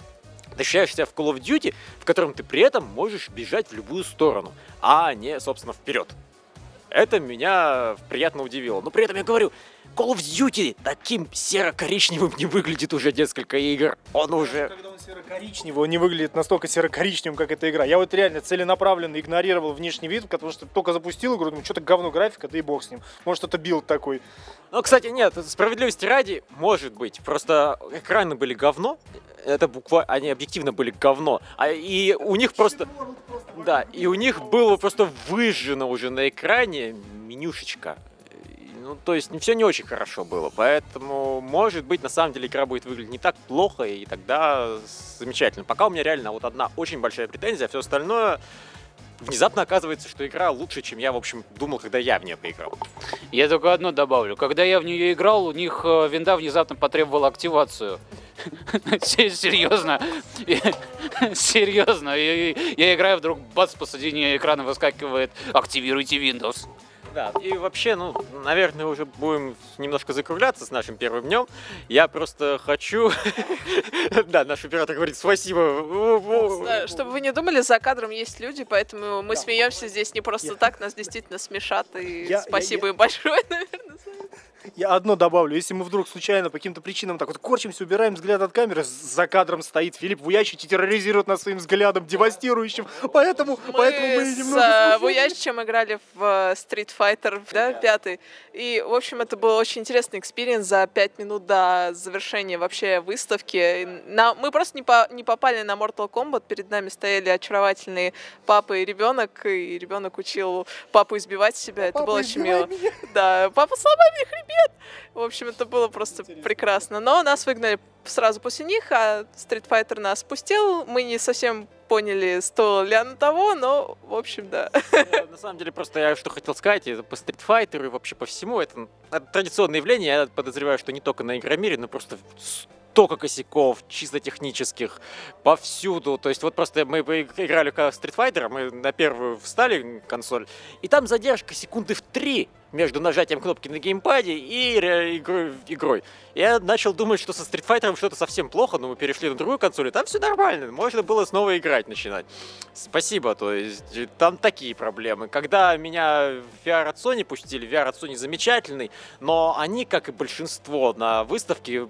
[0.56, 3.72] ты ощущаешь себя в Call of Duty, в котором ты при этом можешь бежать в
[3.72, 6.08] любую сторону, а не, собственно, вперед.
[6.90, 8.82] Это меня приятно удивило.
[8.82, 9.50] Но при этом я говорю,
[9.94, 13.98] Call of Duty таким серо-коричневым не выглядит уже несколько игр.
[14.14, 14.68] Он уже...
[14.68, 17.84] Когда он серо-коричневый, он не выглядит настолько серо-коричневым, как эта игра.
[17.84, 22.10] Я вот реально целенаправленно игнорировал внешний вид, потому что только запустил игру, ну что-то говно
[22.10, 23.02] графика, да и бог с ним.
[23.26, 24.22] Может это build такой.
[24.70, 27.20] Ну, кстати, нет, справедливости ради, может быть.
[27.22, 28.98] Просто экраны были говно.
[29.44, 31.42] Это буквально, они объективно были говно.
[31.58, 32.88] А, и у них просто...
[33.66, 37.98] Да, и у них было просто выжжено уже на экране менюшечка.
[38.82, 42.66] Ну, то есть все не очень хорошо было, поэтому, может быть, на самом деле игра
[42.66, 44.76] будет выглядеть не так плохо, и тогда
[45.18, 45.64] замечательно.
[45.64, 48.40] Пока у меня реально вот одна очень большая претензия, а все остальное
[49.20, 52.76] внезапно оказывается, что игра лучше, чем я, в общем, думал, когда я в нее поиграл.
[53.30, 54.36] Я только одно добавлю.
[54.36, 58.00] Когда я в нее играл, у них э, винда внезапно потребовала активацию.
[59.00, 60.00] Се- Серьезно.
[61.34, 62.16] Серьезно.
[62.16, 66.66] Я играю, вдруг бац, посадине экрана выскакивает «Активируйте Windows».
[67.14, 71.46] Да, и вообще, ну, наверное, уже будем немножко закругляться с нашим первым днем.
[71.88, 73.10] Я просто хочу...
[74.26, 76.86] Да, наш оператор говорит спасибо.
[76.86, 80.80] Чтобы вы не думали, за кадром есть люди, поэтому мы смеемся здесь не просто так,
[80.80, 83.98] нас действительно смешат, и спасибо им большое, наверное.
[84.76, 85.54] Я одно добавлю.
[85.56, 89.26] Если мы вдруг случайно по каким-то причинам так вот корчимся, убираем взгляд от камеры, за
[89.26, 92.86] кадром стоит Филипп Вуящич и терроризирует нас своим взглядом девастирующим.
[93.12, 94.60] Поэтому, поэтому мы Мы с немного...
[94.62, 94.98] э, смущены.
[94.98, 98.20] Вуящичем играли в э, Street Fighter, да, пятый.
[98.52, 103.86] И, в общем, это был очень интересный experience за пять минут до завершения вообще выставки.
[104.06, 106.44] На- мы просто не, по- не попали на Mortal Kombat.
[106.46, 108.12] Перед нами стояли очаровательные
[108.46, 111.84] папа и ребенок, и ребенок учил папу избивать себя.
[111.86, 112.66] это Папа, было очень мило.
[112.66, 112.90] меня.
[113.14, 114.51] Да, папа сломай мне хребет!
[115.14, 117.00] В общем, это было просто прекрасно.
[117.00, 120.84] Но нас выгнали сразу после них, а Street Fighter нас спустил.
[120.86, 124.70] Мы не совсем поняли, стоило ли оно того, но, в общем, да.
[124.92, 128.14] Ну, На самом деле, просто я что хотел сказать, это по Street Fighter и вообще
[128.14, 132.16] по всему, это, это традиционное явление, я подозреваю, что не только на Игромире, но просто
[132.92, 135.00] столько косяков, чисто технических,
[135.42, 136.18] повсюду.
[136.18, 140.46] То есть вот просто мы играли в Street Fighter, мы на первую встали консоль,
[140.80, 146.02] и там задержка секунды в три между нажатием кнопки на геймпаде и игрой.
[146.34, 149.58] Я начал думать, что со Street Fighter что-то совсем плохо, но мы перешли на другую
[149.58, 152.26] консоль, и там все нормально, можно было снова играть начинать.
[152.74, 155.28] Спасибо, то есть э, там такие проблемы.
[155.28, 160.12] Когда меня в VR от Sony пустили, VR от Sony замечательный, но они, как и
[160.12, 161.88] большинство на выставке,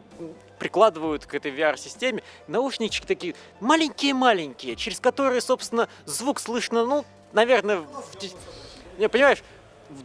[0.59, 8.17] прикладывают к этой VR-системе наушнички такие маленькие-маленькие, через которые, собственно, звук слышно, ну, наверное, в
[8.99, 9.43] не, понимаешь,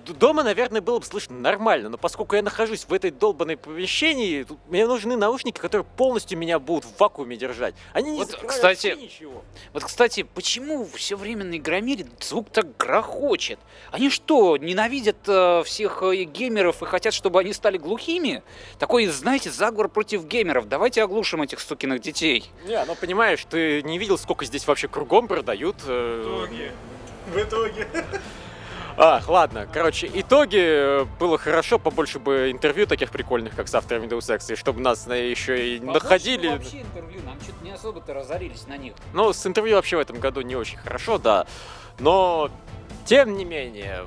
[0.07, 4.59] дома, наверное, было бы слышно нормально, но поскольку я нахожусь в этой долбанной помещении, тут
[4.67, 7.75] мне нужны наушники, которые полностью меня будут в вакууме держать.
[7.93, 9.43] Они не Вот, закрывают кстати, ничего.
[9.73, 13.59] Вот, кстати, почему все время на Игромире звук так грохочет?
[13.91, 18.43] Они что, ненавидят э, всех э, геймеров и хотят, чтобы они стали глухими?
[18.79, 20.67] Такой, знаете, заговор против геймеров.
[20.67, 22.49] Давайте оглушим этих сукиных детей.
[22.65, 25.77] Не, ну понимаешь, ты не видел, сколько здесь вообще кругом продают.
[25.85, 26.47] э,
[27.27, 27.87] В итоге.
[28.99, 34.07] Ах, ладно, короче, итоги э, было хорошо, побольше бы интервью таких прикольных, как с авторами
[34.07, 36.47] Deus Ex, и чтобы нас на- еще и находили.
[36.47, 38.93] вообще интервью, нам что-то не особо-то разорились на них.
[39.13, 41.45] Ну, с интервью вообще в этом году не очень хорошо, да.
[41.99, 42.49] Но,
[43.05, 44.03] тем не менее,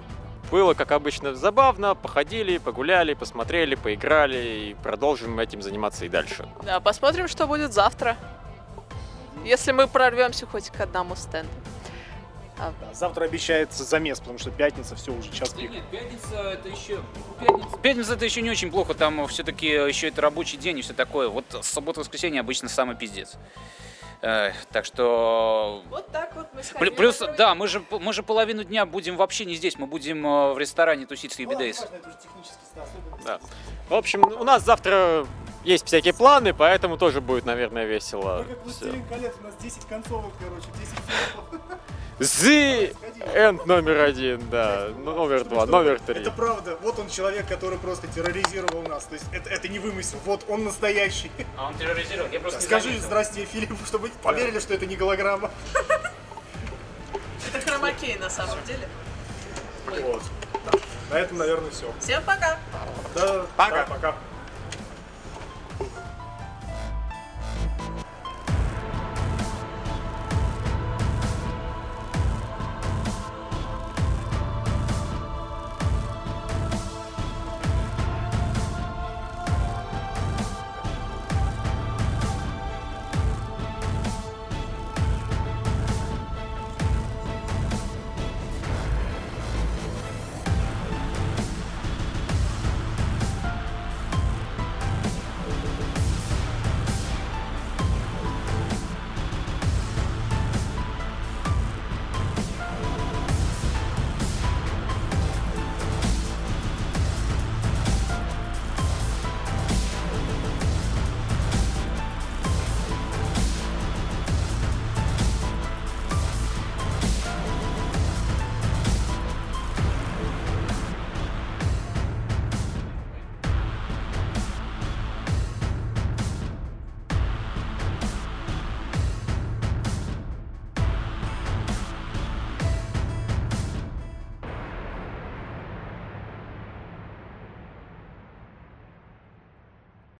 [0.50, 1.94] Было, как обычно, забавно.
[1.94, 4.36] Походили, погуляли, посмотрели, поиграли
[4.70, 6.48] и продолжим этим заниматься и дальше.
[6.64, 8.16] Да, посмотрим, что будет завтра.
[9.44, 11.48] Если мы прорвемся хоть к одному стенду.
[12.60, 15.70] Да, Завтра обещается замес, потому что пятница, все, уже час Да пик.
[15.70, 17.00] нет, пятница это еще...
[17.40, 20.92] Пятница, пятница это еще не очень плохо, там все-таки еще это рабочий день и все
[20.92, 21.28] такое.
[21.28, 23.36] Вот суббота-воскресенье обычно самый пиздец.
[24.22, 25.82] Э, так что...
[25.88, 29.46] Вот так вот мы Плю- Плюс, да, мы же, мы же половину дня будем вообще
[29.46, 31.86] не здесь, мы будем э, в ресторане тусить с Юбидейс.
[33.24, 33.40] Да.
[33.88, 35.26] В общем, у нас завтра
[35.64, 38.44] есть всякие планы, поэтому тоже будет, наверное, весело.
[38.66, 38.92] Всё.
[39.08, 41.80] колец, у нас 10 концовок, короче, 10 фильмов.
[42.20, 42.94] The
[43.34, 44.88] End номер один, да.
[44.98, 46.20] Ну, Номер два, номер три.
[46.20, 46.76] Это правда.
[46.82, 49.04] Вот он человек, который просто терроризировал нас.
[49.06, 50.18] То есть это, это не вымысел.
[50.26, 51.30] Вот он настоящий.
[51.56, 55.50] А он терроризировал, я просто Скажи здрасте Филиппу, чтобы поверили, что это не голограмма.
[57.54, 58.86] Это хромакей на самом деле.
[59.86, 60.22] Вот.
[61.10, 61.92] На этом, наверное, все.
[62.00, 62.58] Всем пока!
[63.14, 63.76] Да, Пока.
[63.76, 64.14] да, пока.